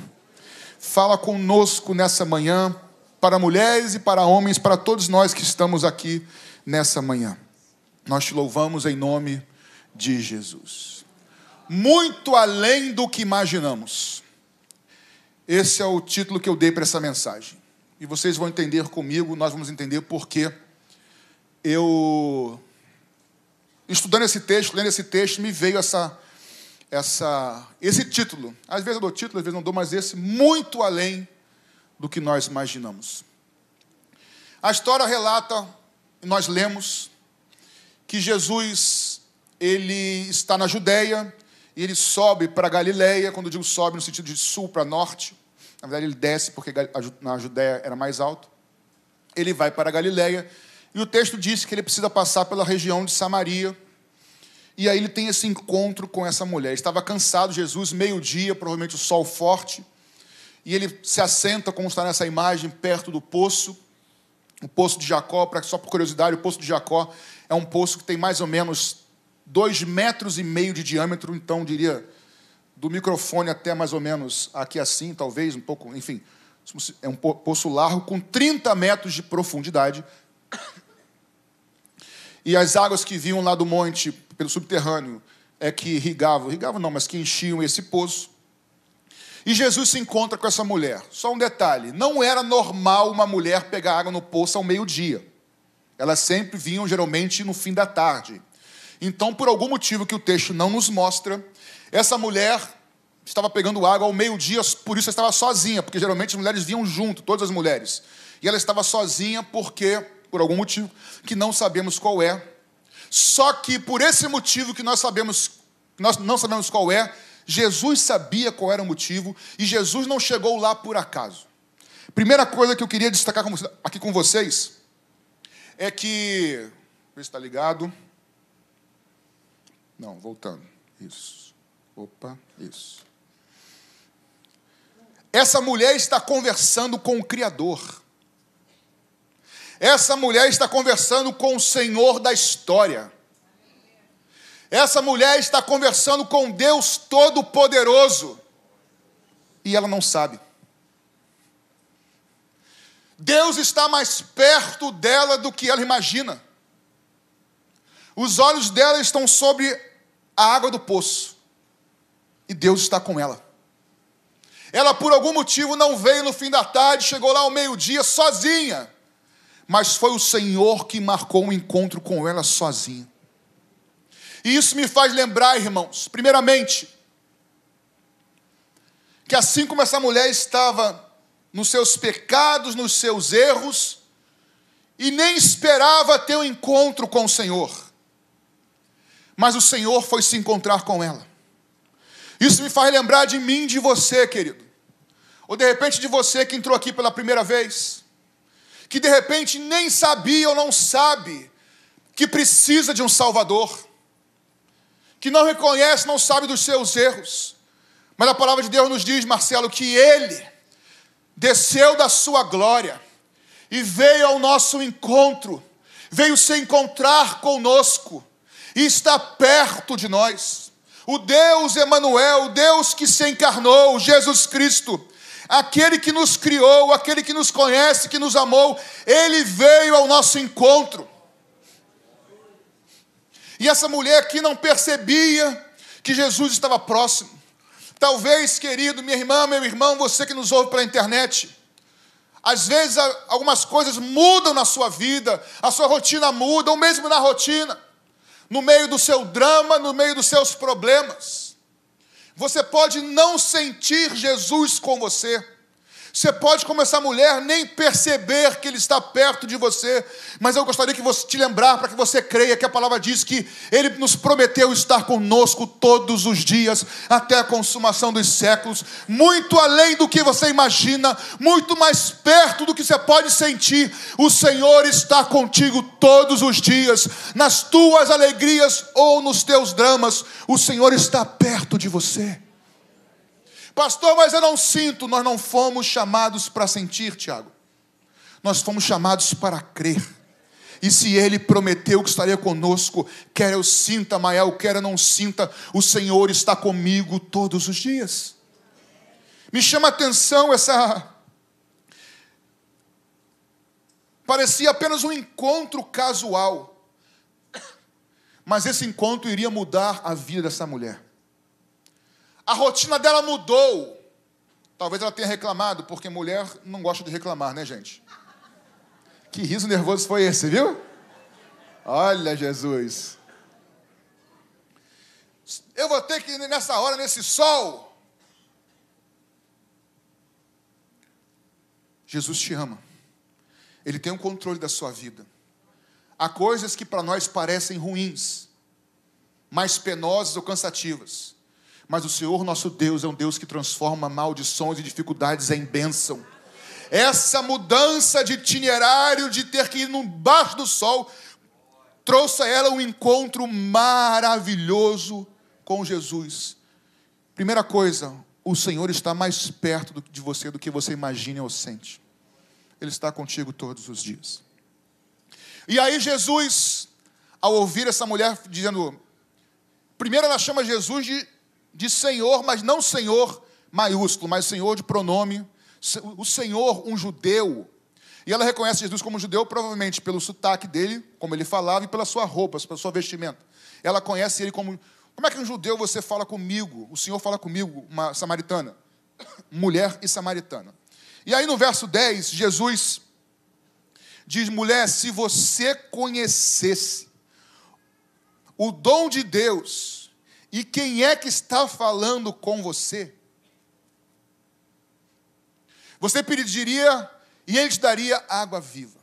Fala 0.77 1.17
conosco 1.17 1.93
nessa 1.93 2.25
manhã, 2.25 2.75
para 3.21 3.39
mulheres 3.39 3.95
e 3.95 3.99
para 3.99 4.25
homens, 4.25 4.57
para 4.57 4.75
todos 4.75 5.07
nós 5.07 5.33
que 5.33 5.41
estamos 5.41 5.85
aqui 5.85 6.21
nessa 6.65 7.01
manhã. 7.01 7.37
Nós 8.05 8.25
te 8.25 8.33
louvamos 8.33 8.85
em 8.85 8.97
nome 8.97 9.41
de 9.95 10.21
Jesus. 10.21 11.05
Muito 11.69 12.35
além 12.35 12.91
do 12.91 13.07
que 13.07 13.21
imaginamos 13.21 14.20
esse 15.53 15.81
é 15.81 15.85
o 15.85 15.99
título 15.99 16.39
que 16.39 16.47
eu 16.47 16.55
dei 16.55 16.71
para 16.71 16.83
essa 16.83 16.97
mensagem. 16.97 17.61
E 17.99 18.05
vocês 18.05 18.37
vão 18.37 18.47
entender 18.47 18.87
comigo, 18.87 19.35
nós 19.35 19.51
vamos 19.51 19.69
entender 19.69 19.99
porque 19.99 20.49
eu, 21.61 22.57
estudando 23.85 24.23
esse 24.23 24.39
texto, 24.39 24.73
lendo 24.73 24.87
esse 24.87 25.03
texto, 25.03 25.41
me 25.41 25.51
veio 25.51 25.77
essa, 25.77 26.17
essa, 26.89 27.67
esse 27.81 28.05
título. 28.05 28.55
Às 28.65 28.85
vezes 28.85 28.95
eu 28.95 29.01
dou 29.01 29.11
título, 29.11 29.39
às 29.39 29.43
vezes 29.43 29.53
não 29.53 29.61
dou, 29.61 29.73
mas 29.73 29.91
esse 29.91 30.15
muito 30.15 30.81
além 30.81 31.27
do 31.99 32.07
que 32.07 32.21
nós 32.21 32.45
imaginamos. 32.45 33.25
A 34.63 34.71
história 34.71 35.05
relata, 35.05 35.67
nós 36.23 36.47
lemos, 36.47 37.11
que 38.07 38.21
Jesus 38.21 39.19
ele 39.59 40.29
está 40.29 40.57
na 40.57 40.65
Judéia 40.65 41.35
e 41.75 41.83
ele 41.83 41.93
sobe 41.93 42.47
para 42.47 42.69
Galiléia, 42.69 43.33
quando 43.33 43.47
eu 43.47 43.51
digo 43.51 43.65
sobe 43.65 43.97
no 43.97 44.01
sentido 44.01 44.23
de 44.23 44.37
sul 44.37 44.69
para 44.69 44.85
norte. 44.85 45.40
Na 45.81 45.87
verdade, 45.87 46.05
ele 46.05 46.15
desce 46.15 46.51
porque 46.51 46.71
na 47.21 47.37
Judéia 47.37 47.81
era 47.83 47.95
mais 47.95 48.19
alto. 48.19 48.47
Ele 49.35 49.53
vai 49.53 49.71
para 49.71 49.89
a 49.89 49.91
Galiléia. 49.91 50.47
E 50.93 50.99
o 50.99 51.05
texto 51.05 51.37
diz 51.37 51.65
que 51.65 51.73
ele 51.73 51.81
precisa 51.81 52.09
passar 52.09 52.45
pela 52.45 52.63
região 52.63 53.03
de 53.03 53.11
Samaria. 53.11 53.75
E 54.77 54.87
aí 54.87 54.97
ele 54.97 55.09
tem 55.09 55.27
esse 55.27 55.47
encontro 55.47 56.07
com 56.07 56.25
essa 56.25 56.45
mulher. 56.45 56.73
Estava 56.73 57.01
cansado, 57.01 57.51
Jesus, 57.51 57.91
meio-dia, 57.91 58.53
provavelmente 58.53 58.95
o 58.95 58.97
sol 58.97 59.25
forte. 59.25 59.83
E 60.63 60.75
ele 60.75 60.99
se 61.01 61.19
assenta, 61.19 61.71
como 61.71 61.87
está 61.87 62.03
nessa 62.03 62.25
imagem, 62.27 62.69
perto 62.69 63.09
do 63.09 63.19
poço. 63.19 63.77
O 64.61 64.67
poço 64.67 64.99
de 64.99 65.07
Jacó, 65.07 65.49
só 65.63 65.77
por 65.77 65.89
curiosidade, 65.89 66.35
o 66.35 66.39
poço 66.39 66.59
de 66.59 66.67
Jacó 66.67 67.11
é 67.49 67.55
um 67.55 67.65
poço 67.65 67.97
que 67.97 68.03
tem 68.03 68.15
mais 68.15 68.41
ou 68.41 68.47
menos 68.47 68.97
dois 69.45 69.81
metros 69.81 70.37
e 70.37 70.43
meio 70.43 70.73
de 70.73 70.83
diâmetro, 70.83 71.35
então 71.35 71.65
diria 71.65 72.07
do 72.81 72.89
microfone 72.89 73.51
até 73.51 73.75
mais 73.75 73.93
ou 73.93 73.99
menos 73.99 74.49
aqui 74.55 74.79
assim, 74.79 75.13
talvez, 75.13 75.55
um 75.55 75.61
pouco, 75.61 75.95
enfim. 75.95 76.19
É 76.99 77.07
um 77.07 77.15
poço 77.15 77.69
largo 77.69 78.01
com 78.01 78.19
30 78.19 78.73
metros 78.73 79.13
de 79.13 79.21
profundidade. 79.21 80.03
E 82.43 82.57
as 82.57 82.75
águas 82.75 83.05
que 83.05 83.19
vinham 83.19 83.39
lá 83.39 83.53
do 83.53 83.67
monte, 83.67 84.11
pelo 84.11 84.49
subterrâneo, 84.49 85.21
é 85.59 85.71
que 85.71 85.89
irrigavam, 85.89 86.47
irrigavam 86.47 86.81
não, 86.81 86.89
mas 86.89 87.05
que 87.05 87.19
enchiam 87.19 87.61
esse 87.61 87.83
poço. 87.83 88.31
E 89.45 89.53
Jesus 89.53 89.89
se 89.89 89.99
encontra 89.99 90.35
com 90.35 90.47
essa 90.47 90.63
mulher. 90.63 91.03
Só 91.11 91.31
um 91.31 91.37
detalhe: 91.37 91.91
não 91.91 92.23
era 92.23 92.41
normal 92.41 93.11
uma 93.11 93.27
mulher 93.27 93.69
pegar 93.69 93.99
água 93.99 94.11
no 94.11 94.23
poço 94.23 94.57
ao 94.57 94.63
meio-dia. 94.63 95.23
Elas 95.99 96.17
sempre 96.17 96.57
vinham, 96.57 96.87
geralmente, 96.87 97.43
no 97.43 97.53
fim 97.53 97.75
da 97.75 97.85
tarde. 97.85 98.41
Então, 98.99 99.35
por 99.35 99.47
algum 99.47 99.69
motivo 99.69 100.03
que 100.03 100.15
o 100.15 100.19
texto 100.19 100.51
não 100.51 100.71
nos 100.71 100.89
mostra, 100.89 101.45
essa 101.91 102.17
mulher 102.17 102.61
estava 103.25 103.49
pegando 103.49 103.85
água 103.85 104.07
ao 104.07 104.13
meio-dia, 104.13 104.61
por 104.85 104.97
isso 104.97 105.09
estava 105.09 105.31
sozinha, 105.31 105.83
porque 105.83 105.99
geralmente 105.99 106.29
as 106.29 106.35
mulheres 106.35 106.63
vinham 106.63 106.85
junto, 106.85 107.21
todas 107.21 107.49
as 107.49 107.51
mulheres. 107.51 108.01
E 108.41 108.47
ela 108.47 108.57
estava 108.57 108.83
sozinha 108.83 109.43
porque, 109.43 109.99
por 110.29 110.41
algum 110.41 110.55
motivo, 110.55 110.89
que 111.25 111.35
não 111.35 111.53
sabemos 111.53 111.99
qual 111.99 112.21
é. 112.21 112.43
Só 113.09 113.53
que 113.53 113.77
por 113.77 114.01
esse 114.01 114.27
motivo 114.27 114.73
que 114.73 114.83
nós 114.83 114.99
sabemos, 114.99 115.51
nós 115.99 116.17
não 116.17 116.37
sabemos 116.37 116.69
qual 116.69 116.91
é, 116.91 117.13
Jesus 117.45 118.01
sabia 118.01 118.51
qual 118.51 118.71
era 118.71 118.81
o 118.81 118.85
motivo 118.85 119.35
e 119.59 119.65
Jesus 119.65 120.07
não 120.07 120.19
chegou 120.19 120.57
lá 120.57 120.73
por 120.73 120.95
acaso. 120.95 121.45
Primeira 122.15 122.45
coisa 122.45 122.75
que 122.75 122.83
eu 122.83 122.87
queria 122.87 123.11
destacar 123.11 123.45
aqui 123.83 123.99
com 123.99 124.11
vocês 124.11 124.77
é 125.77 125.89
que. 125.89 126.69
Vê 127.15 127.23
se 127.23 127.29
está 127.29 127.39
ligado. 127.39 127.91
Não, 129.97 130.17
voltando. 130.19 130.61
Isso. 130.99 131.50
Opa, 131.95 132.37
isso. 132.59 133.05
Essa 135.33 135.61
mulher 135.61 135.95
está 135.95 136.19
conversando 136.19 136.99
com 136.99 137.17
o 137.19 137.23
Criador. 137.23 138.01
Essa 139.79 140.15
mulher 140.15 140.47
está 140.47 140.67
conversando 140.67 141.33
com 141.33 141.55
o 141.55 141.59
Senhor 141.59 142.19
da 142.19 142.33
história. 142.33 143.11
Essa 144.69 145.01
mulher 145.01 145.39
está 145.39 145.61
conversando 145.61 146.25
com 146.25 146.51
Deus 146.51 146.97
Todo-Poderoso. 146.97 148.39
E 149.63 149.75
ela 149.75 149.87
não 149.87 150.01
sabe. 150.01 150.39
Deus 153.17 153.57
está 153.57 153.87
mais 153.87 154.21
perto 154.21 154.91
dela 154.91 155.37
do 155.37 155.51
que 155.51 155.69
ela 155.69 155.81
imagina. 155.81 156.41
Os 158.15 158.39
olhos 158.39 158.69
dela 158.69 158.99
estão 158.99 159.27
sobre 159.27 159.69
a 160.35 160.55
água 160.55 160.71
do 160.71 160.79
poço. 160.79 161.30
E 162.51 162.53
Deus 162.53 162.81
está 162.81 162.99
com 162.99 163.17
ela. 163.17 163.41
Ela, 164.73 164.93
por 164.93 165.13
algum 165.13 165.31
motivo, 165.31 165.77
não 165.77 165.95
veio 165.95 166.21
no 166.21 166.33
fim 166.33 166.49
da 166.49 166.65
tarde, 166.65 167.05
chegou 167.05 167.31
lá 167.31 167.39
ao 167.39 167.49
meio-dia 167.49 168.03
sozinha. 168.03 168.93
Mas 169.65 169.95
foi 169.95 170.11
o 170.11 170.19
Senhor 170.19 170.85
que 170.85 170.99
marcou 170.99 171.45
um 171.45 171.53
encontro 171.53 172.01
com 172.01 172.27
ela 172.27 172.43
sozinha. 172.43 173.07
E 174.43 174.53
isso 174.53 174.75
me 174.75 174.85
faz 174.85 175.13
lembrar, 175.13 175.55
irmãos, 175.61 176.09
primeiramente, 176.09 176.93
que 179.29 179.35
assim 179.35 179.65
como 179.65 179.81
essa 179.81 179.97
mulher 179.97 180.29
estava 180.29 181.09
nos 181.53 181.69
seus 181.69 181.95
pecados, 181.95 182.75
nos 182.75 182.91
seus 182.91 183.31
erros, 183.31 183.99
e 184.99 185.09
nem 185.09 185.37
esperava 185.37 186.19
ter 186.19 186.35
um 186.35 186.43
encontro 186.43 187.07
com 187.07 187.23
o 187.23 187.29
Senhor, 187.29 187.71
mas 189.37 189.55
o 189.55 189.61
Senhor 189.61 190.01
foi 190.01 190.21
se 190.21 190.35
encontrar 190.35 190.81
com 190.81 191.01
ela. 191.01 191.30
Isso 192.41 192.63
me 192.63 192.71
faz 192.71 192.91
lembrar 192.91 193.25
de 193.25 193.37
mim, 193.37 193.67
de 193.67 193.77
você, 193.77 194.25
querido. 194.25 194.65
Ou 195.47 195.55
de 195.55 195.63
repente 195.63 196.01
de 196.01 196.07
você 196.07 196.43
que 196.43 196.55
entrou 196.55 196.75
aqui 196.75 196.91
pela 196.91 197.11
primeira 197.11 197.43
vez, 197.43 198.03
que 198.89 198.99
de 198.99 199.07
repente 199.07 199.59
nem 199.59 199.91
sabia 199.91 200.49
ou 200.49 200.55
não 200.55 200.71
sabe 200.71 201.51
que 202.15 202.27
precisa 202.27 202.95
de 202.95 203.03
um 203.03 203.07
Salvador, 203.07 203.87
que 205.19 205.29
não 205.29 205.45
reconhece, 205.45 206.07
não 206.07 206.17
sabe 206.17 206.47
dos 206.47 206.61
seus 206.61 206.95
erros. 206.95 207.55
Mas 208.17 208.27
a 208.27 208.33
palavra 208.33 208.63
de 208.63 208.69
Deus 208.69 208.89
nos 208.89 209.05
diz, 209.05 209.23
Marcelo, 209.23 209.69
que 209.69 209.95
Ele 209.95 210.43
desceu 211.37 211.95
da 211.95 212.09
sua 212.09 212.41
glória 212.41 212.99
e 213.69 213.83
veio 213.83 214.25
ao 214.25 214.39
nosso 214.39 214.81
encontro, 214.81 215.63
veio 216.09 216.35
se 216.35 216.57
encontrar 216.57 217.39
conosco 217.39 218.25
e 218.75 218.83
está 218.83 219.19
perto 219.19 219.95
de 219.95 220.07
nós 220.07 220.60
o 221.05 221.17
Deus 221.17 221.75
Emanuel, 221.75 222.45
o 222.45 222.49
Deus 222.49 222.93
que 222.93 223.07
se 223.07 223.27
encarnou, 223.27 223.99
Jesus 223.99 224.45
Cristo, 224.45 225.03
aquele 225.49 225.99
que 225.99 226.11
nos 226.11 226.37
criou, 226.37 226.93
aquele 226.93 227.23
que 227.23 227.33
nos 227.33 227.51
conhece, 227.51 228.09
que 228.09 228.19
nos 228.19 228.35
amou, 228.35 228.79
ele 229.05 229.43
veio 229.43 229.95
ao 229.95 230.07
nosso 230.07 230.37
encontro. 230.37 231.09
E 233.59 233.67
essa 233.67 233.87
mulher 233.87 234.19
aqui 234.19 234.41
não 234.41 234.55
percebia 234.55 235.65
que 236.01 236.13
Jesus 236.13 236.53
estava 236.53 236.79
próximo. 236.79 237.29
Talvez, 237.99 238.57
querido, 238.57 239.03
minha 239.03 239.17
irmã, 239.17 239.45
meu 239.45 239.63
irmão, 239.63 239.97
você 239.97 240.25
que 240.25 240.33
nos 240.33 240.51
ouve 240.51 240.71
pela 240.71 240.83
internet, 240.83 241.55
às 242.41 242.67
vezes 242.67 242.97
algumas 243.27 243.63
coisas 243.65 243.97
mudam 243.97 244.53
na 244.53 244.65
sua 244.65 244.89
vida, 244.89 245.43
a 245.61 245.69
sua 245.69 245.85
rotina 245.85 246.31
muda, 246.31 246.71
ou 246.71 246.77
mesmo 246.77 247.07
na 247.07 247.19
rotina 247.19 247.77
no 248.51 248.61
meio 248.61 248.89
do 248.89 248.99
seu 248.99 249.23
drama, 249.23 249.79
no 249.79 249.93
meio 249.93 250.13
dos 250.13 250.25
seus 250.25 250.53
problemas. 250.53 251.55
Você 252.35 252.61
pode 252.61 252.99
não 252.99 253.39
sentir 253.39 254.13
Jesus 254.13 254.77
com 254.77 254.99
você. 254.99 255.41
Você 256.13 256.31
pode, 256.33 256.65
como 256.65 256.81
essa 256.81 256.99
mulher, 256.99 257.41
nem 257.41 257.65
perceber 257.65 258.59
que 258.59 258.67
Ele 258.67 258.77
está 258.77 258.99
perto 258.99 259.47
de 259.47 259.55
você, 259.55 260.03
mas 260.41 260.57
eu 260.57 260.65
gostaria 260.65 260.93
que 260.93 261.01
você 261.01 261.25
te 261.25 261.37
lembrar 261.37 261.77
para 261.77 261.87
que 261.87 261.95
você 261.95 262.21
creia 262.21 262.57
que 262.57 262.65
a 262.65 262.69
palavra 262.69 262.99
diz 262.99 263.23
que 263.23 263.47
Ele 263.71 263.89
nos 263.91 264.15
prometeu 264.15 264.73
estar 264.73 265.05
conosco 265.05 265.65
todos 265.65 266.25
os 266.25 266.39
dias, 266.39 266.85
até 267.07 267.39
a 267.39 267.45
consumação 267.45 268.11
dos 268.11 268.27
séculos, 268.27 268.83
muito 269.07 269.57
além 269.57 269.95
do 269.95 270.07
que 270.07 270.21
você 270.21 270.49
imagina, 270.49 271.17
muito 271.39 271.77
mais 271.77 272.09
perto 272.09 272.65
do 272.65 272.75
que 272.75 272.83
você 272.83 272.99
pode 272.99 273.31
sentir. 273.31 273.93
O 274.17 274.29
Senhor 274.29 274.85
está 274.85 275.23
contigo 275.23 275.81
todos 275.97 276.41
os 276.41 276.57
dias, 276.57 277.07
nas 277.33 277.63
tuas 277.63 278.11
alegrias 278.11 278.85
ou 278.93 279.21
nos 279.21 279.43
teus 279.43 279.71
dramas, 279.71 280.25
o 280.45 280.57
Senhor 280.57 280.91
está 280.91 281.23
perto 281.23 281.77
de 281.77 281.87
você. 281.87 282.50
Pastor, 283.81 284.15
mas 284.15 284.31
eu 284.31 284.39
não 284.39 284.55
sinto. 284.55 285.07
Nós 285.07 285.23
não 285.23 285.39
fomos 285.39 285.87
chamados 285.87 286.47
para 286.47 286.67
sentir, 286.67 287.15
Tiago. 287.15 287.51
Nós 288.43 288.61
fomos 288.61 288.83
chamados 288.83 289.33
para 289.33 289.59
crer. 289.59 290.07
E 290.83 290.91
se 290.91 291.15
Ele 291.15 291.39
prometeu 291.39 292.03
que 292.03 292.09
estaria 292.11 292.37
conosco, 292.37 293.09
quer 293.33 293.53
eu 293.53 293.63
sinta, 293.63 294.19
Mael, 294.19 294.55
quer 294.55 294.75
eu 294.75 294.83
não 294.83 294.95
sinta, 294.95 295.51
o 295.73 295.81
Senhor 295.81 296.29
está 296.29 296.55
comigo 296.55 297.19
todos 297.19 297.67
os 297.67 297.75
dias. 297.75 298.35
Me 299.51 299.63
chama 299.63 299.87
a 299.87 299.89
atenção 299.89 300.53
essa. 300.53 301.11
Parecia 304.27 304.69
apenas 304.69 305.03
um 305.03 305.11
encontro 305.11 305.83
casual, 305.83 306.85
mas 308.45 308.67
esse 308.67 308.85
encontro 308.85 309.27
iria 309.27 309.49
mudar 309.49 310.01
a 310.03 310.13
vida 310.13 310.43
dessa 310.43 310.67
mulher. 310.67 311.10
A 312.51 312.53
rotina 312.53 312.99
dela 312.99 313.21
mudou. 313.21 313.97
Talvez 314.77 315.01
ela 315.01 315.09
tenha 315.09 315.25
reclamado, 315.25 315.85
porque 315.85 316.09
mulher 316.09 316.45
não 316.65 316.81
gosta 316.81 317.01
de 317.01 317.09
reclamar, 317.09 317.53
né, 317.53 317.63
gente? 317.63 318.03
Que 319.31 319.41
riso 319.41 319.69
nervoso 319.69 320.05
foi 320.05 320.23
esse, 320.23 320.49
viu? 320.49 320.77
Olha, 321.85 322.35
Jesus. 322.35 323.17
Eu 325.73 325.87
vou 325.87 326.01
ter 326.01 326.21
que 326.21 326.29
ir 326.29 326.37
nessa 326.49 326.77
hora, 326.77 326.97
nesse 326.97 327.23
sol. 327.23 327.97
Jesus 332.05 332.37
te 332.37 332.53
ama. 332.53 332.77
Ele 333.85 333.97
tem 333.97 334.11
o 334.11 334.15
um 334.15 334.17
controle 334.17 334.59
da 334.59 334.67
sua 334.67 334.91
vida. 334.91 335.25
Há 336.19 336.27
coisas 336.27 336.75
que 336.75 336.83
para 336.83 337.01
nós 337.01 337.29
parecem 337.29 337.77
ruins, 337.77 338.49
mais 339.49 339.77
penosas 339.77 340.35
ou 340.35 340.43
cansativas. 340.43 341.39
Mas 341.91 342.05
o 342.05 342.09
Senhor 342.09 342.45
nosso 342.45 342.69
Deus 342.69 343.03
é 343.03 343.07
um 343.09 343.13
Deus 343.13 343.37
que 343.37 343.45
transforma 343.45 344.07
maldições 344.07 344.79
e 344.79 344.81
dificuldades 344.81 345.51
em 345.51 345.65
bênção. 345.65 346.25
Essa 346.89 347.41
mudança 347.41 348.23
de 348.23 348.31
itinerário, 348.31 349.29
de 349.29 349.43
ter 349.43 349.67
que 349.67 349.79
ir 349.79 349.89
no 349.89 350.01
baixo 350.01 350.55
do 350.55 350.65
sol, 350.65 351.11
trouxe 352.05 352.43
a 352.43 352.47
ela 352.47 352.69
um 352.69 352.79
encontro 352.79 353.45
maravilhoso 353.45 355.27
com 355.65 355.83
Jesus. 355.83 356.55
Primeira 357.35 357.61
coisa, 357.61 358.15
o 358.41 358.55
Senhor 358.55 358.89
está 358.89 359.13
mais 359.13 359.51
perto 359.51 360.01
de 360.09 360.21
você 360.21 360.49
do 360.49 360.57
que 360.57 360.71
você 360.71 360.93
imagina 360.93 361.43
ou 361.43 361.49
sente. 361.49 362.01
Ele 362.79 362.89
está 362.89 363.11
contigo 363.11 363.51
todos 363.51 363.89
os 363.89 364.01
dias. 364.01 364.41
E 365.67 365.77
aí 365.77 365.99
Jesus, 365.99 366.87
ao 367.41 367.53
ouvir 367.53 367.85
essa 367.85 368.05
mulher 368.05 368.39
dizendo, 368.49 368.97
primeiro 369.97 370.25
ela 370.25 370.39
chama 370.39 370.63
Jesus 370.63 371.05
de, 371.05 371.27
de 371.73 371.89
Senhor, 371.89 372.43
mas 372.43 372.61
não 372.61 372.81
Senhor 372.81 373.41
maiúsculo, 373.71 374.27
mas 374.27 374.45
Senhor 374.45 374.75
de 374.75 374.83
pronome, 374.83 375.47
o 376.17 376.25
Senhor, 376.25 376.87
um 376.87 376.97
judeu. 376.97 377.67
E 378.25 378.33
ela 378.33 378.43
reconhece 378.43 378.81
Jesus 378.81 379.01
como 379.01 379.17
judeu, 379.17 379.45
provavelmente 379.45 380.01
pelo 380.01 380.21
sotaque 380.21 380.67
dele, 380.67 381.03
como 381.17 381.33
ele 381.33 381.45
falava, 381.45 381.85
e 381.85 381.87
pela 381.87 382.05
sua 382.05 382.25
roupa, 382.25 382.59
pela 382.59 382.77
sua 382.77 382.91
vestimenta. 382.91 383.39
Ela 383.81 384.01
conhece 384.01 384.43
ele 384.43 384.51
como. 384.51 384.79
Como 385.15 385.27
é 385.27 385.31
que 385.31 385.39
um 385.39 385.45
judeu 385.45 385.77
você 385.77 386.01
fala 386.01 386.25
comigo? 386.25 386.87
O 386.91 386.97
Senhor 386.97 387.19
fala 387.19 387.39
comigo, 387.39 387.85
uma 387.89 388.13
samaritana. 388.13 388.75
Mulher 389.49 389.97
e 390.01 390.07
samaritana. 390.07 390.73
E 391.25 391.33
aí 391.33 391.45
no 391.45 391.57
verso 391.57 391.87
10, 391.87 392.29
Jesus 392.29 393.01
diz: 394.27 394.49
mulher, 394.49 394.87
se 394.87 395.09
você 395.11 395.73
conhecesse 395.73 397.09
o 398.57 398.71
dom 398.71 399.09
de 399.09 399.23
Deus 399.23 400.00
e 400.51 400.63
quem 400.63 401.03
é 401.03 401.15
que 401.15 401.27
está 401.27 401.67
falando 401.67 402.33
com 402.33 402.61
você, 402.61 403.13
você 405.99 406.21
pediria 406.21 407.09
e 407.47 407.57
ele 407.57 407.69
te 407.69 407.79
daria 407.79 408.23
água 408.27 408.59
viva. 408.59 408.99